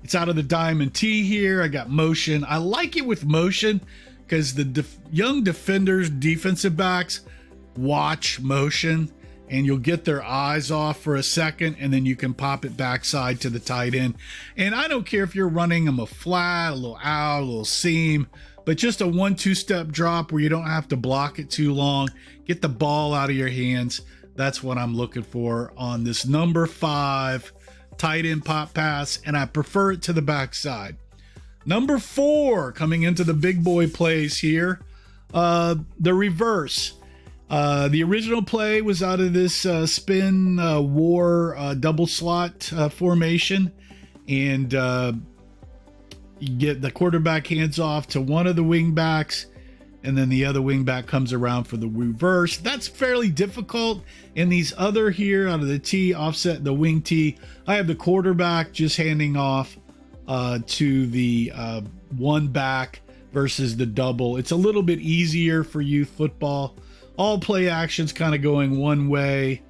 It's 0.02 0.14
out 0.14 0.28
of 0.28 0.36
the 0.36 0.42
Diamond 0.42 0.94
T 0.94 1.22
here. 1.22 1.62
I 1.62 1.68
got 1.68 1.88
motion. 1.88 2.44
I 2.46 2.56
like 2.56 2.96
it 2.96 3.06
with 3.06 3.24
motion 3.24 3.80
because 4.26 4.54
the 4.54 4.64
def- 4.64 4.98
young 5.10 5.44
defenders, 5.44 6.10
defensive 6.10 6.76
backs, 6.76 7.20
watch 7.76 8.40
motion 8.40 9.10
and 9.48 9.66
you'll 9.66 9.78
get 9.78 10.04
their 10.04 10.24
eyes 10.24 10.70
off 10.70 11.00
for 11.00 11.14
a 11.14 11.22
second 11.22 11.76
and 11.78 11.92
then 11.92 12.06
you 12.06 12.16
can 12.16 12.32
pop 12.32 12.64
it 12.64 12.76
backside 12.76 13.40
to 13.42 13.50
the 13.50 13.60
tight 13.60 13.94
end. 13.94 14.14
And 14.56 14.74
I 14.74 14.88
don't 14.88 15.04
care 15.04 15.22
if 15.22 15.34
you're 15.34 15.48
running 15.48 15.84
them 15.84 16.00
a 16.00 16.06
flat, 16.06 16.72
a 16.72 16.74
little 16.74 16.98
out, 17.02 17.42
a 17.42 17.44
little 17.44 17.64
seam, 17.64 18.28
but 18.64 18.78
just 18.78 19.00
a 19.00 19.06
one 19.06 19.36
two 19.36 19.54
step 19.54 19.88
drop 19.88 20.32
where 20.32 20.40
you 20.40 20.48
don't 20.48 20.66
have 20.66 20.88
to 20.88 20.96
block 20.96 21.38
it 21.38 21.50
too 21.50 21.74
long. 21.74 22.08
Get 22.46 22.62
the 22.62 22.68
ball 22.68 23.14
out 23.14 23.30
of 23.30 23.36
your 23.36 23.48
hands. 23.48 24.02
That's 24.34 24.62
what 24.62 24.78
I'm 24.78 24.96
looking 24.96 25.22
for 25.22 25.72
on 25.76 26.04
this 26.04 26.26
number 26.26 26.66
five 26.66 27.52
tight 27.98 28.24
end 28.24 28.44
pop 28.44 28.74
pass, 28.74 29.20
and 29.24 29.36
I 29.36 29.46
prefer 29.46 29.92
it 29.92 30.02
to 30.02 30.12
the 30.12 30.22
backside. 30.22 30.96
Number 31.64 31.98
four, 31.98 32.72
coming 32.72 33.02
into 33.02 33.22
the 33.22 33.34
big 33.34 33.62
boy 33.62 33.88
plays 33.88 34.38
here, 34.38 34.80
uh, 35.32 35.76
the 35.98 36.14
reverse. 36.14 36.94
Uh, 37.48 37.86
the 37.88 38.02
original 38.02 38.42
play 38.42 38.80
was 38.80 39.02
out 39.02 39.20
of 39.20 39.34
this 39.34 39.66
uh, 39.66 39.86
spin 39.86 40.58
uh, 40.58 40.80
war 40.80 41.54
uh, 41.56 41.74
double 41.74 42.06
slot 42.06 42.72
uh, 42.72 42.88
formation, 42.88 43.70
and 44.26 44.74
uh, 44.74 45.12
you 46.40 46.56
get 46.56 46.80
the 46.80 46.90
quarterback 46.90 47.46
hands 47.46 47.78
off 47.78 48.08
to 48.08 48.20
one 48.20 48.46
of 48.46 48.56
the 48.56 48.64
wingbacks, 48.64 49.46
and 50.04 50.16
then 50.16 50.28
the 50.28 50.44
other 50.44 50.60
wingback 50.60 51.06
comes 51.06 51.32
around 51.32 51.64
for 51.64 51.76
the 51.76 51.88
reverse. 51.88 52.58
That's 52.58 52.88
fairly 52.88 53.30
difficult. 53.30 54.02
In 54.34 54.48
these 54.48 54.72
other 54.76 55.10
here, 55.10 55.48
out 55.48 55.60
of 55.60 55.68
the 55.68 55.78
T, 55.78 56.14
offset 56.14 56.64
the 56.64 56.72
wing 56.72 57.02
T, 57.02 57.38
I 57.66 57.76
have 57.76 57.86
the 57.86 57.94
quarterback 57.94 58.72
just 58.72 58.96
handing 58.96 59.36
off 59.36 59.76
to 60.26 61.06
the 61.06 61.52
one 62.16 62.48
back 62.48 63.00
versus 63.32 63.76
the 63.76 63.86
double. 63.86 64.36
It's 64.36 64.50
a 64.50 64.56
little 64.56 64.82
bit 64.82 65.00
easier 65.00 65.62
for 65.64 65.80
youth 65.80 66.10
football 66.10 66.76
all 67.16 67.38
play 67.38 67.68
actions 67.68 68.12
kind 68.12 68.34
of 68.34 68.42
going 68.42 68.78
one 68.78 69.08
way, 69.08 69.62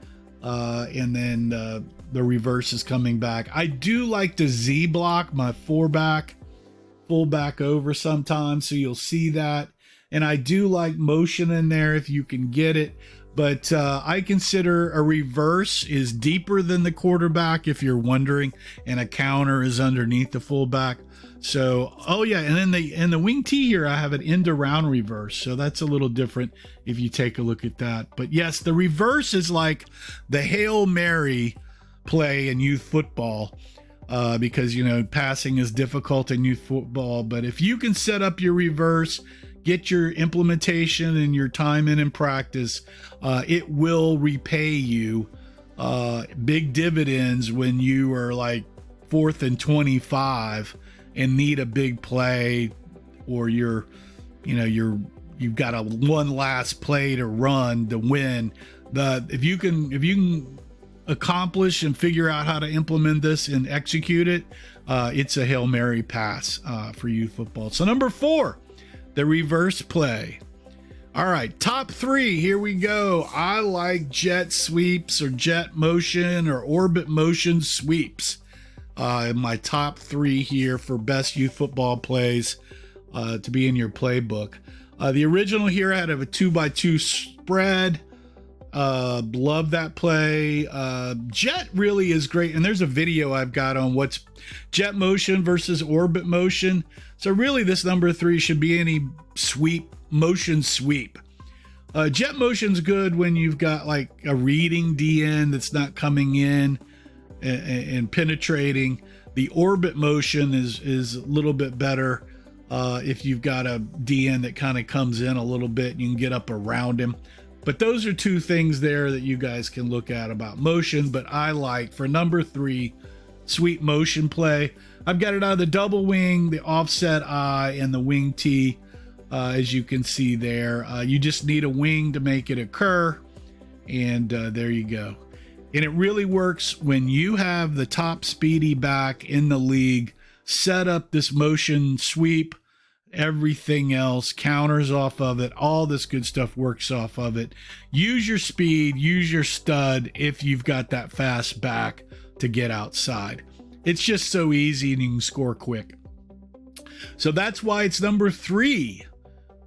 uh, 0.42 0.86
and 0.94 1.14
then 1.14 1.52
uh, 1.52 1.80
the 2.12 2.22
reverse 2.22 2.72
is 2.72 2.82
coming 2.82 3.18
back. 3.18 3.48
I 3.54 3.66
do 3.66 4.06
like 4.06 4.36
to 4.36 4.48
Z 4.48 4.86
block 4.86 5.32
my 5.32 5.52
four 5.52 5.88
back, 5.88 6.34
full 7.08 7.26
back 7.26 7.60
over 7.60 7.94
sometimes, 7.94 8.68
so 8.68 8.74
you'll 8.74 8.94
see 8.94 9.30
that. 9.30 9.68
And 10.12 10.24
I 10.24 10.36
do 10.36 10.68
like 10.68 10.94
motion 10.96 11.50
in 11.50 11.68
there 11.68 11.94
if 11.94 12.08
you 12.08 12.22
can 12.22 12.50
get 12.50 12.76
it. 12.76 12.94
But 13.34 13.72
uh, 13.72 14.02
I 14.04 14.20
consider 14.20 14.90
a 14.90 15.02
reverse 15.02 15.84
is 15.84 16.12
deeper 16.12 16.60
than 16.60 16.82
the 16.82 16.92
quarterback 16.92 17.66
if 17.66 17.82
you're 17.82 17.96
wondering, 17.96 18.52
and 18.86 19.00
a 19.00 19.06
counter 19.06 19.62
is 19.62 19.80
underneath 19.80 20.32
the 20.32 20.40
fullback. 20.40 20.98
So, 21.40 21.94
oh 22.06 22.22
yeah, 22.22 22.40
and 22.40 22.56
then 22.56 22.70
the 22.70 22.94
in 22.94 23.10
the 23.10 23.18
wing 23.18 23.42
T 23.42 23.66
here, 23.66 23.86
I 23.86 23.96
have 23.96 24.12
an 24.12 24.22
end 24.22 24.48
around 24.48 24.86
reverse. 24.86 25.36
So 25.36 25.56
that's 25.56 25.80
a 25.80 25.86
little 25.86 26.10
different 26.10 26.52
if 26.84 27.00
you 27.00 27.08
take 27.08 27.38
a 27.38 27.42
look 27.42 27.64
at 27.64 27.78
that. 27.78 28.08
But 28.16 28.32
yes, 28.32 28.60
the 28.60 28.74
reverse 28.74 29.32
is 29.32 29.50
like 29.50 29.86
the 30.28 30.42
Hail 30.42 30.86
Mary 30.86 31.56
play 32.04 32.48
in 32.48 32.60
youth 32.60 32.82
football. 32.82 33.58
Uh, 34.08 34.36
because 34.36 34.74
you 34.76 34.84
know 34.84 35.02
passing 35.04 35.56
is 35.56 35.72
difficult 35.72 36.30
in 36.30 36.44
youth 36.44 36.60
football, 36.60 37.22
but 37.22 37.46
if 37.46 37.62
you 37.62 37.78
can 37.78 37.94
set 37.94 38.20
up 38.20 38.40
your 38.40 38.52
reverse, 38.52 39.22
get 39.64 39.90
your 39.90 40.10
implementation 40.10 41.16
and 41.16 41.34
your 41.34 41.48
time 41.48 41.88
in 41.88 41.98
and 41.98 42.12
practice, 42.12 42.82
uh, 43.22 43.42
it 43.46 43.68
will 43.68 44.18
repay 44.18 44.70
you 44.70 45.28
uh, 45.78 46.24
big 46.44 46.72
dividends 46.72 47.50
when 47.50 47.80
you 47.80 48.12
are 48.14 48.32
like 48.34 48.64
fourth 49.08 49.42
and 49.42 49.58
25 49.58 50.76
and 51.16 51.36
need 51.36 51.58
a 51.58 51.66
big 51.66 52.00
play 52.00 52.70
or 53.26 53.48
you're 53.48 53.86
you 54.44 54.54
know 54.54 54.64
you're 54.64 54.98
you've 55.38 55.54
got 55.54 55.74
a 55.74 55.82
one 55.82 56.30
last 56.30 56.80
play 56.80 57.16
to 57.16 57.26
run 57.26 57.86
to 57.88 57.98
win. 57.98 58.52
The 58.92 59.24
if 59.28 59.44
you 59.44 59.56
can 59.56 59.92
if 59.92 60.04
you 60.04 60.14
can 60.14 60.58
accomplish 61.08 61.82
and 61.82 61.96
figure 61.96 62.28
out 62.28 62.46
how 62.46 62.58
to 62.58 62.70
implement 62.70 63.22
this 63.22 63.48
and 63.48 63.68
execute 63.68 64.28
it 64.28 64.44
uh, 64.86 65.10
it's 65.12 65.36
a 65.36 65.44
hail 65.44 65.66
mary 65.66 66.02
pass 66.02 66.60
uh, 66.66 66.92
for 66.92 67.08
youth 67.08 67.32
football. 67.34 67.70
So 67.70 67.84
number 67.84 68.10
four 68.10 68.58
the 69.14 69.24
reverse 69.24 69.82
play 69.82 70.38
all 71.14 71.26
right 71.26 71.58
top 71.60 71.90
three 71.90 72.40
here 72.40 72.58
we 72.58 72.74
go 72.74 73.28
i 73.34 73.60
like 73.60 74.08
jet 74.08 74.52
sweeps 74.52 75.20
or 75.20 75.28
jet 75.30 75.76
motion 75.76 76.48
or 76.48 76.60
orbit 76.62 77.08
motion 77.08 77.60
sweeps 77.60 78.38
uh, 78.96 79.32
my 79.34 79.56
top 79.56 79.98
three 79.98 80.42
here 80.42 80.78
for 80.78 80.98
best 80.98 81.36
youth 81.36 81.54
football 81.54 81.96
plays 81.96 82.56
uh, 83.14 83.38
to 83.38 83.50
be 83.50 83.66
in 83.68 83.76
your 83.76 83.88
playbook. 83.88 84.54
Uh, 84.98 85.12
the 85.12 85.24
original 85.24 85.66
here 85.66 85.92
had 85.92 86.10
a 86.10 86.26
two 86.26 86.50
by 86.50 86.68
two 86.68 86.98
spread. 86.98 88.00
Uh, 88.72 89.20
love 89.32 89.70
that 89.70 89.94
play. 89.94 90.66
Uh, 90.70 91.14
jet 91.28 91.68
really 91.74 92.10
is 92.10 92.26
great, 92.26 92.54
and 92.54 92.64
there's 92.64 92.80
a 92.80 92.86
video 92.86 93.34
I've 93.34 93.52
got 93.52 93.76
on 93.76 93.94
what's 93.94 94.20
jet 94.70 94.94
motion 94.94 95.44
versus 95.44 95.82
orbit 95.82 96.24
motion. 96.24 96.84
So 97.18 97.30
really, 97.30 97.62
this 97.62 97.84
number 97.84 98.12
three 98.12 98.38
should 98.38 98.60
be 98.60 98.78
any 98.78 99.06
sweep 99.34 99.94
motion 100.10 100.62
sweep. 100.62 101.18
Uh, 101.94 102.08
jet 102.08 102.36
motion's 102.36 102.80
good 102.80 103.14
when 103.14 103.36
you've 103.36 103.58
got 103.58 103.86
like 103.86 104.10
a 104.24 104.34
reading 104.34 104.96
DN 104.96 105.52
that's 105.52 105.74
not 105.74 105.94
coming 105.94 106.36
in 106.36 106.78
and, 107.42 107.62
and 107.68 108.12
penetrating. 108.12 109.02
The 109.34 109.48
orbit 109.48 109.96
motion 109.96 110.54
is 110.54 110.80
is 110.80 111.16
a 111.16 111.22
little 111.22 111.52
bit 111.52 111.76
better 111.76 112.24
uh, 112.70 113.02
if 113.04 113.26
you've 113.26 113.42
got 113.42 113.66
a 113.66 113.78
DN 114.04 114.42
that 114.42 114.56
kind 114.56 114.78
of 114.78 114.86
comes 114.86 115.20
in 115.20 115.36
a 115.36 115.44
little 115.44 115.68
bit. 115.68 115.96
You 115.96 116.08
can 116.08 116.16
get 116.16 116.32
up 116.32 116.48
around 116.48 116.98
him. 116.98 117.14
But 117.64 117.78
those 117.78 118.06
are 118.06 118.12
two 118.12 118.40
things 118.40 118.80
there 118.80 119.10
that 119.10 119.20
you 119.20 119.36
guys 119.36 119.68
can 119.68 119.88
look 119.88 120.10
at 120.10 120.30
about 120.30 120.58
motion. 120.58 121.10
But 121.10 121.26
I 121.28 121.52
like 121.52 121.92
for 121.92 122.08
number 122.08 122.42
three, 122.42 122.94
sweep 123.46 123.80
motion 123.80 124.28
play. 124.28 124.72
I've 125.06 125.18
got 125.18 125.34
it 125.34 125.44
out 125.44 125.52
of 125.52 125.58
the 125.58 125.66
double 125.66 126.06
wing, 126.06 126.50
the 126.50 126.60
offset 126.60 127.22
I, 127.22 127.72
and 127.80 127.92
the 127.92 128.00
wing 128.00 128.32
T. 128.32 128.78
Uh, 129.30 129.54
as 129.56 129.72
you 129.72 129.82
can 129.82 130.04
see 130.04 130.36
there, 130.36 130.84
uh, 130.84 131.00
you 131.00 131.18
just 131.18 131.46
need 131.46 131.64
a 131.64 131.68
wing 131.68 132.12
to 132.12 132.20
make 132.20 132.50
it 132.50 132.58
occur. 132.58 133.18
And 133.88 134.32
uh, 134.32 134.50
there 134.50 134.70
you 134.70 134.84
go. 134.84 135.16
And 135.74 135.84
it 135.84 135.88
really 135.90 136.26
works 136.26 136.80
when 136.82 137.08
you 137.08 137.36
have 137.36 137.74
the 137.74 137.86
top 137.86 138.26
speedy 138.26 138.74
back 138.74 139.24
in 139.24 139.48
the 139.48 139.58
league 139.58 140.12
set 140.44 140.86
up 140.86 141.10
this 141.10 141.32
motion 141.32 141.96
sweep, 141.96 142.54
everything 143.12 143.92
else 143.92 144.32
counters 144.32 144.90
off 144.90 145.20
of 145.20 145.40
it. 145.40 145.52
All 145.56 145.86
this 145.86 146.06
good 146.06 146.26
stuff 146.26 146.56
works 146.56 146.90
off 146.90 147.18
of 147.18 147.36
it. 147.36 147.54
Use 147.90 148.26
your 148.26 148.38
speed, 148.38 148.96
use 148.96 149.32
your 149.32 149.44
stud 149.44 150.10
if 150.14 150.42
you've 150.42 150.64
got 150.64 150.90
that 150.90 151.12
fast 151.12 151.60
back 151.60 152.04
to 152.38 152.48
get 152.48 152.70
outside. 152.70 153.42
It's 153.84 154.02
just 154.02 154.30
so 154.30 154.52
easy 154.52 154.92
and 154.92 155.02
you 155.02 155.10
can 155.10 155.20
score 155.20 155.54
quick. 155.54 155.94
So 157.16 157.32
that's 157.32 157.62
why 157.62 157.84
it's 157.84 158.00
number 158.00 158.30
three 158.30 159.06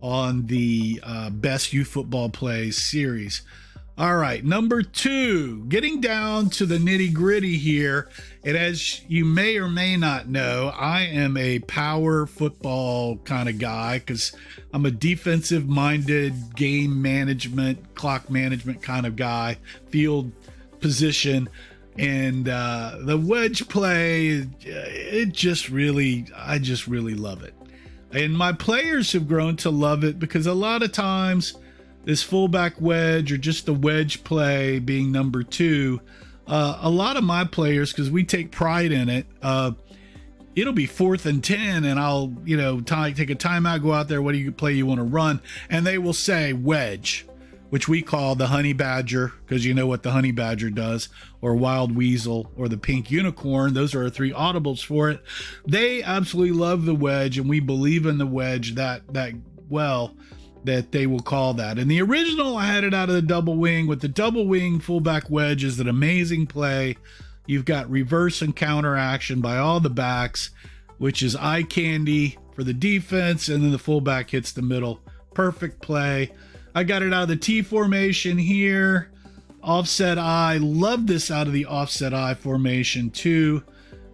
on 0.01 0.45
the 0.45 0.99
uh, 1.03 1.29
best 1.29 1.73
youth 1.73 1.87
football 1.87 2.29
plays 2.29 2.81
series. 2.81 3.41
All 3.97 4.17
right, 4.17 4.43
number 4.43 4.81
two, 4.81 5.63
getting 5.69 6.01
down 6.01 6.49
to 6.49 6.65
the 6.65 6.77
nitty 6.77 7.13
gritty 7.13 7.57
here. 7.57 8.09
And 8.43 8.57
as 8.57 8.99
you 9.07 9.23
may 9.23 9.55
or 9.55 9.69
may 9.69 9.95
not 9.95 10.27
know, 10.27 10.73
I 10.75 11.03
am 11.03 11.37
a 11.37 11.59
power 11.59 12.25
football 12.25 13.15
kind 13.19 13.47
of 13.47 13.57
guy 13.57 13.99
because 13.99 14.35
I'm 14.73 14.85
a 14.85 14.91
defensive 14.91 15.69
minded 15.69 16.33
game 16.57 17.01
management, 17.01 17.95
clock 17.95 18.29
management 18.29 18.81
kind 18.81 19.05
of 19.05 19.15
guy, 19.15 19.59
field 19.87 20.29
position. 20.81 21.47
And 21.97 22.49
uh, 22.49 22.97
the 22.99 23.17
wedge 23.17 23.69
play, 23.69 24.45
it 24.59 25.31
just 25.31 25.69
really, 25.69 26.25
I 26.35 26.59
just 26.59 26.85
really 26.87 27.15
love 27.15 27.43
it. 27.43 27.53
And 28.11 28.37
my 28.37 28.51
players 28.51 29.13
have 29.13 29.25
grown 29.25 29.55
to 29.57 29.69
love 29.69 30.03
it 30.03 30.19
because 30.19 30.47
a 30.47 30.53
lot 30.53 30.83
of 30.83 30.91
times, 30.91 31.53
this 32.05 32.23
fullback 32.23 32.79
wedge 32.79 33.31
or 33.31 33.37
just 33.37 33.65
the 33.65 33.73
wedge 33.73 34.23
play 34.23 34.79
being 34.79 35.11
number 35.11 35.43
two, 35.43 35.99
uh, 36.47 36.79
a 36.81 36.89
lot 36.89 37.17
of 37.17 37.23
my 37.23 37.43
players, 37.43 37.91
because 37.91 38.09
we 38.09 38.23
take 38.23 38.51
pride 38.51 38.91
in 38.91 39.09
it, 39.09 39.25
uh, 39.41 39.71
it'll 40.55 40.73
be 40.73 40.85
fourth 40.85 41.25
and 41.25 41.43
10 41.43 41.83
and 41.83 41.99
I'll, 41.99 42.33
you 42.45 42.55
know, 42.55 42.79
t- 42.79 43.13
take 43.13 43.29
a 43.29 43.35
timeout, 43.35 43.81
go 43.81 43.91
out 43.91 44.07
there. 44.07 44.21
What 44.21 44.31
do 44.31 44.37
you 44.37 44.51
play 44.51 44.73
you 44.73 44.85
want 44.85 44.99
to 44.99 45.03
run? 45.03 45.41
And 45.69 45.85
they 45.85 45.97
will 45.97 46.13
say 46.13 46.53
wedge, 46.53 47.25
which 47.71 47.87
we 47.87 48.03
call 48.03 48.35
the 48.35 48.47
honey 48.47 48.73
badger 48.73 49.33
because 49.45 49.65
you 49.65 49.73
know 49.73 49.87
what 49.87 50.03
the 50.03 50.11
honey 50.11 50.31
badger 50.31 50.69
does 50.69 51.09
or 51.41 51.55
wild 51.55 51.95
weasel 51.95 52.51
or 52.55 52.69
the 52.69 52.77
pink 52.77 53.09
unicorn. 53.09 53.73
Those 53.73 53.95
are 53.95 54.03
our 54.03 54.09
three 54.09 54.31
audibles 54.31 54.85
for 54.85 55.09
it. 55.09 55.21
They 55.67 56.03
absolutely 56.03 56.57
love 56.57 56.85
the 56.85 56.95
wedge 56.95 57.39
and 57.39 57.49
we 57.49 57.59
believe 57.59 58.05
in 58.05 58.19
the 58.19 58.27
wedge 58.27 58.75
that, 58.75 59.01
that 59.13 59.33
well 59.67 60.15
that 60.65 60.91
they 60.91 61.07
will 61.07 61.21
call 61.21 61.53
that. 61.55 61.79
In 61.79 61.87
the 61.87 62.01
original, 62.01 62.57
I 62.57 62.65
had 62.65 62.83
it 62.83 62.93
out 62.93 63.09
of 63.09 63.15
the 63.15 63.21
double 63.21 63.55
wing. 63.55 63.87
With 63.87 64.01
the 64.01 64.07
double 64.07 64.47
wing 64.47 64.79
fullback 64.79 65.29
wedge 65.29 65.63
is 65.63 65.79
an 65.79 65.87
amazing 65.87 66.47
play. 66.47 66.97
You've 67.45 67.65
got 67.65 67.89
reverse 67.89 68.41
and 68.41 68.55
counter 68.55 68.95
action 68.95 69.41
by 69.41 69.57
all 69.57 69.79
the 69.79 69.89
backs, 69.89 70.49
which 70.97 71.21
is 71.21 71.35
eye 71.35 71.63
candy 71.63 72.37
for 72.53 72.63
the 72.63 72.73
defense, 72.73 73.49
and 73.49 73.63
then 73.63 73.71
the 73.71 73.77
fullback 73.77 74.31
hits 74.31 74.51
the 74.51 74.61
middle. 74.61 74.99
Perfect 75.33 75.81
play. 75.81 76.31
I 76.73 76.83
got 76.83 77.03
it 77.03 77.13
out 77.13 77.23
of 77.23 77.29
the 77.29 77.35
T 77.35 77.61
formation 77.61 78.37
here. 78.37 79.11
Offset 79.61 80.17
I. 80.17 80.57
Love 80.57 81.07
this 81.07 81.29
out 81.29 81.47
of 81.47 81.53
the 81.53 81.65
offset 81.65 82.13
I 82.13 82.33
formation 82.33 83.09
too. 83.09 83.63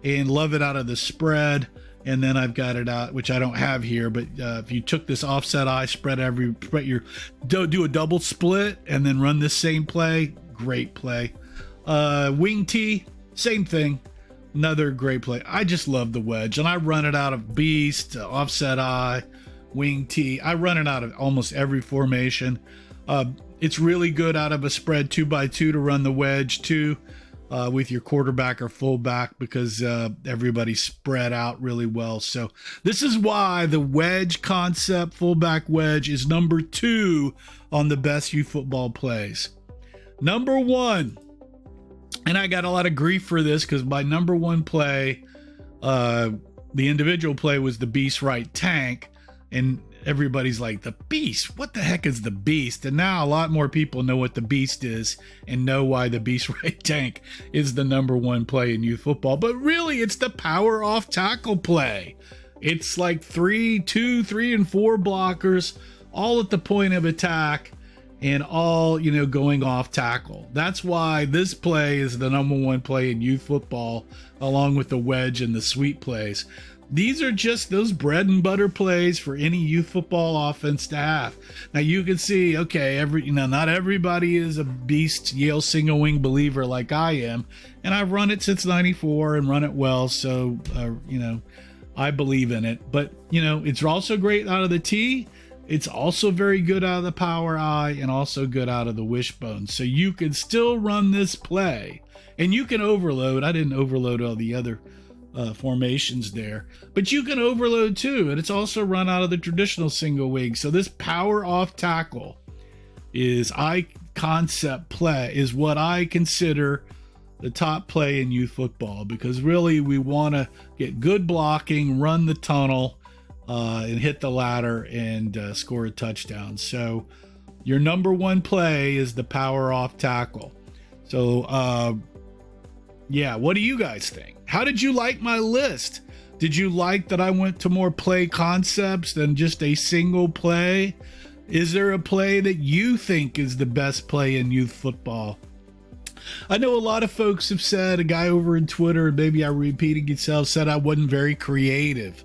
And 0.04 0.30
love 0.30 0.52
it 0.52 0.62
out 0.62 0.76
of 0.76 0.86
the 0.86 0.96
spread. 0.96 1.68
And 2.04 2.22
then 2.22 2.36
I've 2.36 2.54
got 2.54 2.76
it 2.76 2.88
out, 2.88 3.14
which 3.14 3.30
I 3.30 3.38
don't 3.38 3.56
have 3.56 3.82
here, 3.82 4.10
but 4.10 4.24
uh, 4.40 4.60
if 4.64 4.72
you 4.72 4.80
took 4.80 5.06
this 5.06 5.22
offset 5.22 5.68
I, 5.68 5.86
spread 5.86 6.18
every, 6.18 6.54
spread 6.62 6.84
your, 6.84 7.04
do, 7.46 7.66
do 7.66 7.84
a 7.84 7.88
double 7.88 8.18
split 8.18 8.78
and 8.86 9.06
then 9.06 9.20
run 9.20 9.38
this 9.38 9.54
same 9.54 9.86
play, 9.86 10.34
great 10.52 10.94
play. 10.94 11.32
Uh, 11.86 12.32
wing 12.36 12.66
T, 12.66 13.04
same 13.34 13.64
thing. 13.64 14.00
Another 14.54 14.90
great 14.90 15.22
play. 15.22 15.42
I 15.46 15.64
just 15.64 15.88
love 15.88 16.12
the 16.12 16.20
wedge, 16.20 16.58
and 16.58 16.68
I 16.68 16.76
run 16.76 17.06
it 17.06 17.14
out 17.14 17.32
of 17.32 17.54
beast, 17.54 18.16
uh, 18.16 18.28
offset 18.28 18.78
I, 18.78 19.22
wing 19.72 20.06
T. 20.06 20.40
I 20.40 20.54
run 20.54 20.76
it 20.76 20.86
out 20.86 21.02
of 21.02 21.14
almost 21.16 21.54
every 21.54 21.80
formation. 21.80 22.58
Uh, 23.08 23.26
it's 23.60 23.78
really 23.78 24.10
good 24.10 24.36
out 24.36 24.52
of 24.52 24.64
a 24.64 24.70
spread 24.70 25.10
two 25.10 25.24
by 25.24 25.46
two 25.46 25.72
to 25.72 25.78
run 25.78 26.02
the 26.02 26.12
wedge 26.12 26.62
too, 26.62 26.98
uh, 27.52 27.70
with 27.72 27.90
your 27.90 28.00
quarterback 28.00 28.60
or 28.60 28.68
fullback 28.68 29.38
because 29.38 29.82
uh, 29.82 30.08
everybody's 30.26 30.82
spread 30.82 31.32
out 31.32 31.60
really 31.62 31.86
well. 31.86 32.18
So 32.18 32.50
this 32.82 33.02
is 33.02 33.16
why 33.16 33.66
the 33.66 33.78
wedge 33.78 34.42
concept, 34.42 35.14
fullback 35.14 35.64
wedge, 35.68 36.08
is 36.08 36.26
number 36.26 36.62
two 36.62 37.34
on 37.70 37.88
the 37.88 37.96
best 37.96 38.32
U 38.32 38.42
football 38.42 38.90
plays. 38.90 39.50
Number 40.20 40.58
one 40.58 41.18
and 42.26 42.38
I 42.38 42.46
got 42.46 42.64
a 42.64 42.70
lot 42.70 42.86
of 42.86 42.94
grief 42.94 43.24
for 43.24 43.42
this 43.42 43.64
because 43.64 43.84
my 43.84 44.02
number 44.02 44.34
one 44.34 44.62
play, 44.62 45.24
uh, 45.82 46.30
the 46.74 46.88
individual 46.88 47.34
play 47.34 47.58
was 47.58 47.78
the 47.78 47.86
Beast 47.86 48.22
Right 48.22 48.52
tank, 48.54 49.10
and 49.50 49.82
everybody's 50.06 50.60
like, 50.60 50.82
the 50.82 50.94
Beast? 51.08 51.56
What 51.58 51.74
the 51.74 51.80
heck 51.80 52.06
is 52.06 52.22
the 52.22 52.30
Beast? 52.30 52.84
And 52.84 52.96
now 52.96 53.24
a 53.24 53.26
lot 53.26 53.50
more 53.50 53.68
people 53.68 54.02
know 54.02 54.16
what 54.16 54.34
the 54.34 54.42
Beast 54.42 54.84
is 54.84 55.16
and 55.46 55.64
know 55.64 55.84
why 55.84 56.08
the 56.08 56.20
Beast 56.20 56.48
Right 56.62 56.82
tank 56.82 57.22
is 57.52 57.74
the 57.74 57.84
number 57.84 58.16
one 58.16 58.44
play 58.44 58.74
in 58.74 58.82
youth 58.82 59.02
football. 59.02 59.36
But 59.36 59.56
really, 59.56 60.00
it's 60.00 60.16
the 60.16 60.30
power 60.30 60.82
off 60.82 61.08
tackle 61.08 61.56
play. 61.56 62.16
It's 62.60 62.96
like 62.96 63.22
three, 63.22 63.80
two, 63.80 64.22
three, 64.22 64.54
and 64.54 64.68
four 64.68 64.96
blockers 64.96 65.76
all 66.12 66.40
at 66.40 66.50
the 66.50 66.58
point 66.58 66.94
of 66.94 67.04
attack 67.04 67.72
and 68.20 68.42
all, 68.42 69.00
you 69.00 69.10
know, 69.10 69.26
going 69.26 69.64
off 69.64 69.90
tackle. 69.90 70.48
That's 70.52 70.84
why 70.84 71.24
this 71.24 71.54
play 71.54 71.98
is 71.98 72.18
the 72.18 72.30
number 72.30 72.54
one 72.54 72.80
play 72.80 73.10
in 73.10 73.20
youth 73.20 73.42
football, 73.42 74.06
along 74.40 74.76
with 74.76 74.90
the 74.90 74.98
wedge 74.98 75.40
and 75.40 75.54
the 75.54 75.62
sweep 75.62 76.00
plays. 76.00 76.44
These 76.92 77.22
are 77.22 77.32
just 77.32 77.70
those 77.70 77.92
bread 77.92 78.28
and 78.28 78.42
butter 78.42 78.68
plays 78.68 79.18
for 79.18 79.34
any 79.34 79.56
youth 79.56 79.88
football 79.88 80.50
offense 80.50 80.86
to 80.88 80.96
have. 80.96 81.36
Now 81.72 81.80
you 81.80 82.04
can 82.04 82.18
see, 82.18 82.56
okay, 82.58 82.98
every 82.98 83.24
you 83.24 83.32
know, 83.32 83.46
not 83.46 83.68
everybody 83.68 84.36
is 84.36 84.58
a 84.58 84.64
beast 84.64 85.32
Yale 85.32 85.62
single 85.62 85.98
wing 85.98 86.20
believer 86.20 86.66
like 86.66 86.92
I 86.92 87.12
am, 87.12 87.46
and 87.82 87.94
I've 87.94 88.12
run 88.12 88.30
it 88.30 88.42
since 88.42 88.66
'94 88.66 89.36
and 89.36 89.48
run 89.48 89.64
it 89.64 89.72
well, 89.72 90.08
so 90.08 90.58
uh, 90.76 90.90
you 91.08 91.18
know, 91.18 91.40
I 91.96 92.10
believe 92.10 92.50
in 92.50 92.66
it. 92.66 92.92
But 92.92 93.12
you 93.30 93.42
know, 93.42 93.64
it's 93.64 93.82
also 93.82 94.18
great 94.18 94.46
out 94.46 94.62
of 94.62 94.70
the 94.70 94.78
T 94.78 95.26
it's 95.68 95.88
also 95.88 96.30
very 96.30 96.60
good 96.60 96.84
out 96.84 96.98
of 96.98 97.04
the 97.04 97.12
power 97.12 97.56
I 97.56 97.90
and 97.90 98.10
also 98.10 98.46
good 98.46 98.68
out 98.68 98.88
of 98.88 98.96
the 98.96 99.04
wishbone. 99.04 99.66
So 99.68 99.84
you 99.84 100.12
can 100.12 100.32
still 100.32 100.76
run 100.76 101.12
this 101.12 101.34
play 101.34 102.02
and 102.38 102.52
you 102.52 102.64
can 102.64 102.80
overload. 102.80 103.44
I 103.44 103.52
didn't 103.52 103.72
overload 103.72 104.20
all 104.20 104.36
the 104.36 104.54
other 104.54 104.80
uh, 105.34 105.52
formations 105.52 106.32
there, 106.32 106.66
but 106.94 107.10
you 107.12 107.22
can 107.22 107.38
overload 107.38 107.96
too. 107.96 108.30
And 108.30 108.38
it's 108.38 108.50
also 108.50 108.84
run 108.84 109.08
out 109.08 109.22
of 109.22 109.30
the 109.30 109.38
traditional 109.38 109.90
single 109.90 110.30
wing. 110.30 110.54
So 110.54 110.70
this 110.70 110.88
power 110.88 111.44
off 111.44 111.76
tackle 111.76 112.36
is 113.12 113.52
I 113.52 113.86
concept 114.14 114.88
play 114.88 115.32
is 115.34 115.54
what 115.54 115.78
I 115.78 116.04
consider 116.04 116.84
the 117.40 117.50
top 117.50 117.88
play 117.88 118.20
in 118.20 118.30
youth 118.30 118.52
football 118.52 119.04
because 119.04 119.40
really 119.42 119.80
we 119.80 119.98
want 119.98 120.34
to 120.34 120.48
get 120.78 121.00
good 121.00 121.26
blocking, 121.26 121.98
run 121.98 122.26
the 122.26 122.34
tunnel, 122.34 122.98
uh, 123.48 123.84
and 123.86 123.98
hit 123.98 124.20
the 124.20 124.30
ladder 124.30 124.86
and 124.90 125.36
uh, 125.36 125.52
score 125.52 125.86
a 125.86 125.90
touchdown. 125.90 126.56
So 126.56 127.06
your 127.64 127.80
number 127.80 128.12
one 128.12 128.42
play 128.42 128.96
is 128.96 129.14
the 129.14 129.24
power 129.24 129.72
off 129.72 129.96
tackle. 129.96 130.52
So 131.04 131.42
uh, 131.42 131.94
yeah, 133.08 133.34
what 133.36 133.54
do 133.54 133.60
you 133.60 133.78
guys 133.78 134.08
think? 134.08 134.36
How 134.52 134.64
did 134.64 134.82
you 134.82 134.92
like 134.92 135.22
my 135.22 135.38
list? 135.38 136.02
Did 136.38 136.54
you 136.54 136.68
like 136.68 137.08
that 137.08 137.22
I 137.22 137.30
went 137.30 137.58
to 137.60 137.70
more 137.70 137.90
play 137.90 138.26
concepts 138.26 139.14
than 139.14 139.34
just 139.34 139.62
a 139.62 139.74
single 139.74 140.28
play? 140.28 140.94
Is 141.48 141.72
there 141.72 141.92
a 141.92 141.98
play 141.98 142.38
that 142.40 142.56
you 142.56 142.98
think 142.98 143.38
is 143.38 143.56
the 143.56 143.64
best 143.64 144.08
play 144.08 144.36
in 144.36 144.50
youth 144.50 144.70
football? 144.70 145.38
I 146.50 146.58
know 146.58 146.74
a 146.74 146.76
lot 146.76 147.02
of 147.02 147.10
folks 147.10 147.48
have 147.48 147.62
said, 147.62 147.98
a 147.98 148.04
guy 148.04 148.28
over 148.28 148.54
in 148.54 148.66
Twitter, 148.66 149.10
maybe 149.10 149.42
I'm 149.42 149.56
repeating 149.56 150.10
itself, 150.10 150.48
said 150.48 150.68
I 150.68 150.76
wasn't 150.76 151.08
very 151.08 151.34
creative. 151.34 152.22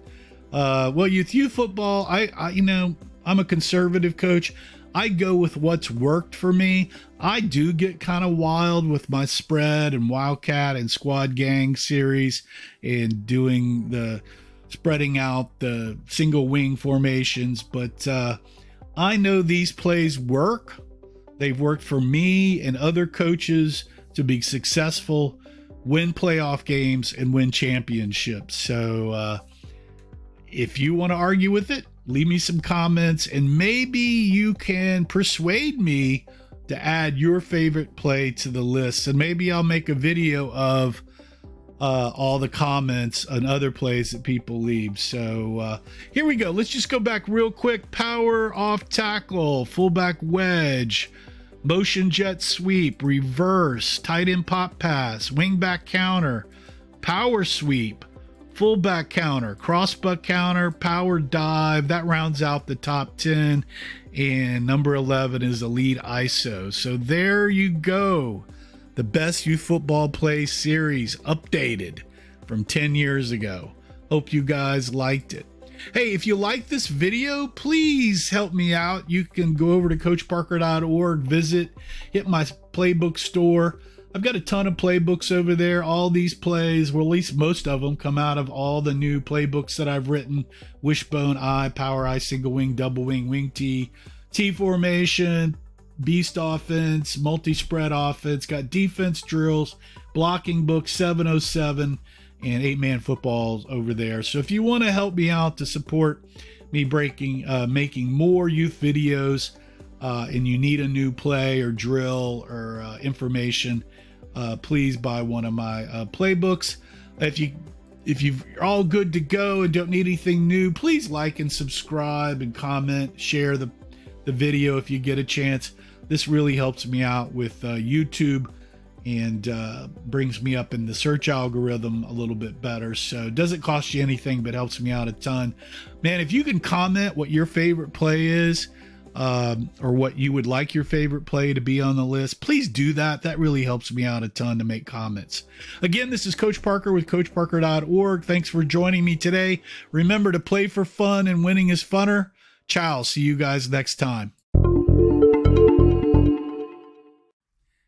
Uh, 0.52 0.92
well, 0.94 1.08
youth 1.08 1.34
youth 1.34 1.54
football, 1.54 2.08
I, 2.10 2.30
I 2.36 2.50
you 2.50 2.62
know 2.62 2.98
I'm 3.26 3.40
a 3.40 3.46
conservative 3.46 4.18
coach. 4.18 4.54
I 4.96 5.10
go 5.10 5.36
with 5.36 5.58
what's 5.58 5.92
worked 5.92 6.36
for 6.36 6.52
me. 6.52 6.90
I 7.20 7.40
do 7.40 7.74
get 7.74 8.00
kind 8.00 8.24
of 8.24 8.38
wild 8.38 8.88
with 8.88 9.10
my 9.10 9.26
spread 9.26 9.94
and 9.94 10.10
wildcat 10.10 10.76
and 10.76 10.90
squad 10.90 11.36
gang 11.36 11.76
series 11.76 12.44
and 12.82 13.26
doing 13.26 13.90
the 13.90 14.22
spreading 14.70 15.18
out 15.18 15.60
the 15.60 15.98
single 16.08 16.48
wing 16.48 16.76
formations, 16.76 17.64
but 17.64 18.08
uh, 18.08 18.38
I 18.96 19.18
know 19.18 19.42
these 19.42 19.72
plays 19.72 20.20
work. 20.20 20.74
They've 21.38 21.60
worked 21.60 21.84
for 21.84 22.02
me 22.02 22.62
and 22.62 22.76
other 22.76 23.08
coaches 23.08 23.86
to 24.16 24.24
be 24.24 24.42
successful, 24.42 25.40
win 25.86 26.14
playoff 26.14 26.66
games, 26.66 27.14
and 27.14 27.34
win 27.34 27.52
championships. 27.52 28.56
So, 28.56 29.12
uh, 29.12 29.40
if 30.48 30.80
you 30.80 30.96
want 30.96 31.12
to 31.12 31.16
argue 31.16 31.52
with 31.52 31.70
it, 31.72 31.86
leave 32.08 32.28
me 32.28 32.40
some 32.40 32.60
comments 32.60 33.28
and 33.28 33.58
maybe 33.58 34.00
you 34.00 34.54
can 34.54 35.06
persuade 35.06 35.80
me 35.80 36.26
to 36.68 36.84
add 36.84 37.18
your 37.18 37.40
favorite 37.40 37.96
play 37.96 38.32
to 38.32 38.50
the 38.50 38.62
list. 38.62 39.08
And 39.08 39.18
maybe 39.18 39.52
I'll 39.52 39.64
make 39.64 39.90
a 39.90 39.94
video 39.94 40.52
of 40.52 41.02
uh, 41.80 42.12
all 42.16 42.40
the 42.40 42.50
comments 42.50 43.26
and 43.26 43.46
other 43.46 43.72
plays 43.72 44.12
that 44.12 44.24
people 44.24 44.62
leave. 44.62 45.00
So 45.00 45.60
uh, 45.60 45.80
here 46.12 46.26
we 46.26 46.36
go. 46.36 46.52
Let's 46.52 46.70
just 46.70 46.90
go 46.90 47.00
back 47.00 47.28
real 47.28 47.52
quick. 47.52 47.92
Power 47.92 48.54
off 48.56 48.90
tackle, 48.90 49.66
fullback 49.66 50.18
wedge, 50.22 51.12
motion 51.64 52.10
jet 52.10 52.42
sweep, 52.42 53.04
reverse, 53.04 54.00
tight 54.00 54.28
end 54.28 54.48
pop 54.48 54.80
pass, 54.80 55.30
wingback 55.30 55.86
counter, 55.86 56.48
power 57.02 57.44
sweep, 57.44 58.04
fullback 58.58 59.12
counter, 59.12 59.54
crossbuck 59.54 60.24
counter, 60.24 60.72
power 60.72 61.20
dive. 61.20 61.88
That 61.90 62.08
rounds 62.08 62.42
out 62.42 62.66
the 62.66 62.74
top 62.74 63.16
10. 63.18 63.64
And 64.18 64.66
number 64.66 64.96
11 64.96 65.44
is 65.44 65.60
the 65.60 65.68
lead 65.68 66.00
ISO. 66.00 66.74
So 66.74 66.98
there 66.98 67.50
you 67.50 67.70
go. 67.70 68.46
The 68.96 69.04
best 69.04 69.46
youth 69.46 69.62
football 69.62 70.10
play 70.10 70.48
series 70.48 71.18
updated 71.18 72.02
from 72.48 72.66
10 72.66 72.96
years 72.96 73.30
ago. 73.30 73.74
Hope 74.10 74.34
you 74.34 74.42
guys 74.42 74.92
liked 74.92 75.34
it. 75.34 75.46
Hey, 75.94 76.14
if 76.14 76.26
you 76.26 76.36
like 76.36 76.68
this 76.68 76.88
video, 76.88 77.46
please 77.46 78.30
help 78.30 78.56
me 78.56 78.74
out. 78.74 79.08
You 79.08 79.26
can 79.26 79.54
go 79.54 79.74
over 79.74 79.88
to 79.88 79.96
coachparker.org, 79.96 81.20
visit, 81.20 81.70
hit 82.12 82.28
my 82.28 82.44
playbook 82.74 83.20
store. 83.20 83.80
I've 84.16 84.24
got 84.24 84.36
a 84.36 84.42
ton 84.42 84.68
of 84.68 84.78
playbooks 84.78 85.32
over 85.32 85.54
there. 85.54 85.84
All 85.84 86.10
these 86.10 86.34
plays, 86.34 86.92
well, 86.92 87.06
at 87.06 87.10
least 87.10 87.36
most 87.36 87.68
of 87.68 87.82
them, 87.82 87.96
come 87.96 88.18
out 88.18 88.38
of 88.38 88.50
all 88.50 88.82
the 88.82 88.94
new 88.94 89.22
playbooks 89.22 89.76
that 89.78 89.88
I've 89.88 90.10
written 90.10 90.46
Wishbone 90.82 91.38
I, 91.38 91.70
Power 91.70 92.08
I, 92.08 92.18
Single 92.18 92.54
Wing, 92.54 92.74
Double 92.74 93.04
Wing, 93.04 93.28
Wing 93.28 93.52
T, 93.52 93.92
T 94.32 94.52
Formation, 94.52 95.58
Beast 96.00 96.38
Offense, 96.40 97.18
Multi 97.18 97.54
Spread 97.54 97.92
Offense, 97.92 98.46
got 98.46 98.70
defense 98.70 99.22
drills, 99.22 99.76
blocking 100.14 100.66
book 100.66 100.88
707, 100.88 102.00
and 102.44 102.64
eight 102.64 102.80
man 102.80 103.00
footballs 103.00 103.66
over 103.70 103.94
there. 103.94 104.24
So 104.24 104.40
if 104.40 104.52
you 104.52 104.64
want 104.64 104.84
to 104.84 104.92
help 104.92 105.16
me 105.16 105.30
out 105.30 105.58
to 105.58 105.66
support 105.66 106.24
me 106.72 106.84
breaking, 106.84 107.48
uh, 107.48 107.68
making 107.68 108.12
more 108.12 108.48
youth 108.48 108.80
videos, 108.82 109.52
uh, 110.02 110.28
and 110.30 110.48
you 110.48 110.58
need 110.58 110.80
a 110.80 110.88
new 110.88 111.12
play 111.12 111.62
or 111.62 111.72
drill 111.72 112.46
or 112.50 112.82
uh, 112.82 112.98
information, 113.00 113.84
uh, 114.36 114.58
please 114.58 114.98
buy 114.98 115.22
one 115.22 115.46
of 115.46 115.54
my 115.54 115.84
uh, 115.86 116.06
playbooks. 116.06 116.78
If 117.20 117.40
you 117.40 117.54
if 118.06 118.22
you're 118.22 118.64
all 118.64 118.84
good 118.86 119.12
to 119.14 119.20
go 119.20 119.64
and 119.64 119.74
don't 119.74 119.90
need 119.90 120.08
anything 120.08 120.48
new, 120.48 120.72
please 120.72 121.10
like 121.10 121.40
and 121.40 121.52
subscribe 121.52 122.42
and 122.42 122.54
comment, 122.56 123.20
share 123.20 123.58
the 123.58 123.70
the 124.26 124.32
video 124.32 124.78
if 124.78 124.90
you 124.90 125.00
get 125.00 125.18
a 125.18 125.24
chance. 125.24 125.72
This 126.08 126.28
really 126.28 126.56
helps 126.56 126.86
me 126.86 127.04
out 127.04 127.34
with 127.34 127.64
uh, 127.64 127.76
YouTube 127.76 128.50
and 129.06 129.48
uh, 129.48 129.88
brings 130.08 130.42
me 130.42 130.56
up 130.56 130.74
in 130.74 130.86
the 130.86 130.94
search 130.94 131.30
algorithm 131.30 132.04
a 132.04 132.12
little 132.12 132.36
bit 132.36 132.62
better. 132.62 132.94
So 132.94 133.28
it 133.28 133.36
doesn't 133.36 133.62
cost 133.62 133.94
you 133.94 134.02
anything, 134.02 134.42
but 134.42 134.54
helps 134.54 134.82
me 134.82 134.92
out 134.92 135.08
a 135.08 135.14
ton. 135.14 135.56
Man, 136.02 136.20
if 136.20 136.34
you 136.34 136.44
can 136.44 136.60
comment 136.60 137.16
what 137.16 137.30
your 137.30 137.46
favorite 137.46 137.94
play 137.94 138.26
is, 138.26 138.68
um, 139.16 139.70
or 139.82 139.94
what 139.94 140.18
you 140.18 140.34
would 140.34 140.48
like 140.48 140.74
your 140.74 140.84
favorite 140.84 141.26
play 141.26 141.54
to 141.54 141.62
be 141.62 141.82
on 141.82 141.96
the 141.96 142.06
list, 142.06 142.42
please 142.42 142.68
do 142.68 142.94
that. 142.94 143.22
That 143.24 143.40
really 143.40 143.64
helps 143.64 143.92
me 143.92 144.04
out 144.04 144.24
a 144.24 144.30
ton 144.30 144.60
to 144.60 144.64
make 144.64 144.86
comments. 144.86 145.44
Again, 145.82 146.10
this 146.10 146.26
is 146.26 146.36
Coach 146.36 146.62
Parker 146.62 146.92
with 146.94 147.08
CoachParker.org. 147.08 148.24
Thanks 148.26 148.50
for 148.50 148.64
joining 148.64 149.06
me 149.06 149.16
today. 149.16 149.62
Remember 149.92 150.32
to 150.32 150.40
play 150.40 150.68
for 150.68 150.86
fun 150.86 151.28
and 151.28 151.44
winning 151.44 151.70
is 151.70 151.84
funner. 151.84 152.32
Ciao. 152.68 153.02
See 153.02 153.22
you 153.22 153.36
guys 153.36 153.70
next 153.70 153.96
time. 153.96 154.34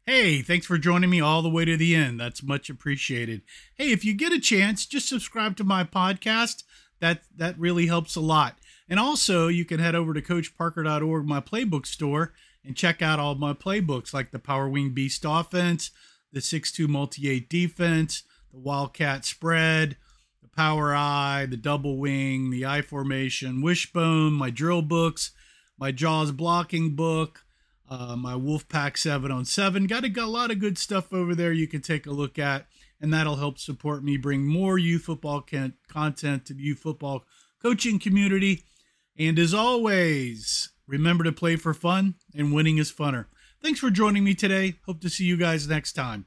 Hey, 0.05 0.41
thanks 0.41 0.65
for 0.65 0.79
joining 0.79 1.11
me 1.11 1.21
all 1.21 1.43
the 1.43 1.49
way 1.51 1.65
to 1.65 1.77
the 1.77 1.93
end. 1.93 2.19
That's 2.19 2.41
much 2.41 2.67
appreciated. 2.69 3.43
Hey, 3.75 3.91
if 3.91 4.03
you 4.03 4.15
get 4.15 4.33
a 4.33 4.39
chance, 4.39 4.87
just 4.87 5.07
subscribe 5.07 5.55
to 5.57 5.63
my 5.63 5.83
podcast. 5.83 6.63
That 6.99 7.21
that 7.37 7.59
really 7.59 7.85
helps 7.85 8.15
a 8.15 8.19
lot. 8.19 8.57
And 8.89 8.99
also, 8.99 9.47
you 9.47 9.65
can 9.65 9.79
head 9.79 9.93
over 9.93 10.13
to 10.13 10.21
coachparker.org, 10.21 11.25
my 11.25 11.39
playbook 11.39 11.85
store, 11.85 12.33
and 12.65 12.75
check 12.75 13.01
out 13.01 13.19
all 13.19 13.35
my 13.35 13.53
playbooks 13.53 14.13
like 14.13 14.31
the 14.31 14.39
Power 14.39 14.67
Wing 14.67 14.89
Beast 14.89 15.23
offense, 15.27 15.91
the 16.33 16.39
6-2 16.39 16.87
multi-8 16.87 17.47
defense, 17.47 18.23
the 18.51 18.59
Wildcat 18.59 19.25
spread, 19.25 19.95
the 20.41 20.49
Power 20.49 20.95
I, 20.95 21.45
the 21.45 21.57
double 21.57 21.97
wing, 21.97 22.49
the 22.49 22.65
I 22.65 22.81
formation, 22.81 23.61
wishbone, 23.61 24.33
my 24.33 24.49
drill 24.49 24.81
books, 24.81 25.31
my 25.77 25.91
Jaws 25.91 26.31
blocking 26.31 26.95
book, 26.95 27.45
uh, 27.87 28.15
my 28.15 28.33
Wolfpack 28.33 28.97
7 28.97 29.31
on 29.31 29.45
7. 29.45 29.87
Got 29.87 30.03
a, 30.03 30.09
got 30.09 30.25
a 30.25 30.31
lot 30.31 30.51
of 30.51 30.59
good 30.59 30.77
stuff 30.77 31.13
over 31.13 31.35
there 31.35 31.53
you 31.53 31.67
can 31.67 31.81
take 31.81 32.05
a 32.07 32.11
look 32.11 32.39
at, 32.39 32.65
and 32.99 33.13
that'll 33.13 33.37
help 33.37 33.59
support 33.59 34.03
me 34.03 34.17
bring 34.17 34.45
more 34.45 34.77
youth 34.77 35.03
football 35.03 35.41
can- 35.41 35.75
content 35.87 36.45
to 36.45 36.53
the 36.53 36.63
youth 36.63 36.79
football 36.79 37.23
coaching 37.61 37.99
community. 37.99 38.63
And 39.19 39.37
as 39.37 39.53
always, 39.53 40.71
remember 40.87 41.25
to 41.25 41.33
play 41.33 41.57
for 41.57 41.73
fun, 41.73 42.15
and 42.33 42.53
winning 42.53 42.77
is 42.77 42.89
funner. 42.89 43.25
Thanks 43.61 43.81
for 43.81 43.89
joining 43.89 44.23
me 44.23 44.33
today. 44.33 44.79
Hope 44.85 45.01
to 45.01 45.09
see 45.09 45.25
you 45.25 45.35
guys 45.35 45.67
next 45.67 45.91
time. 45.91 46.25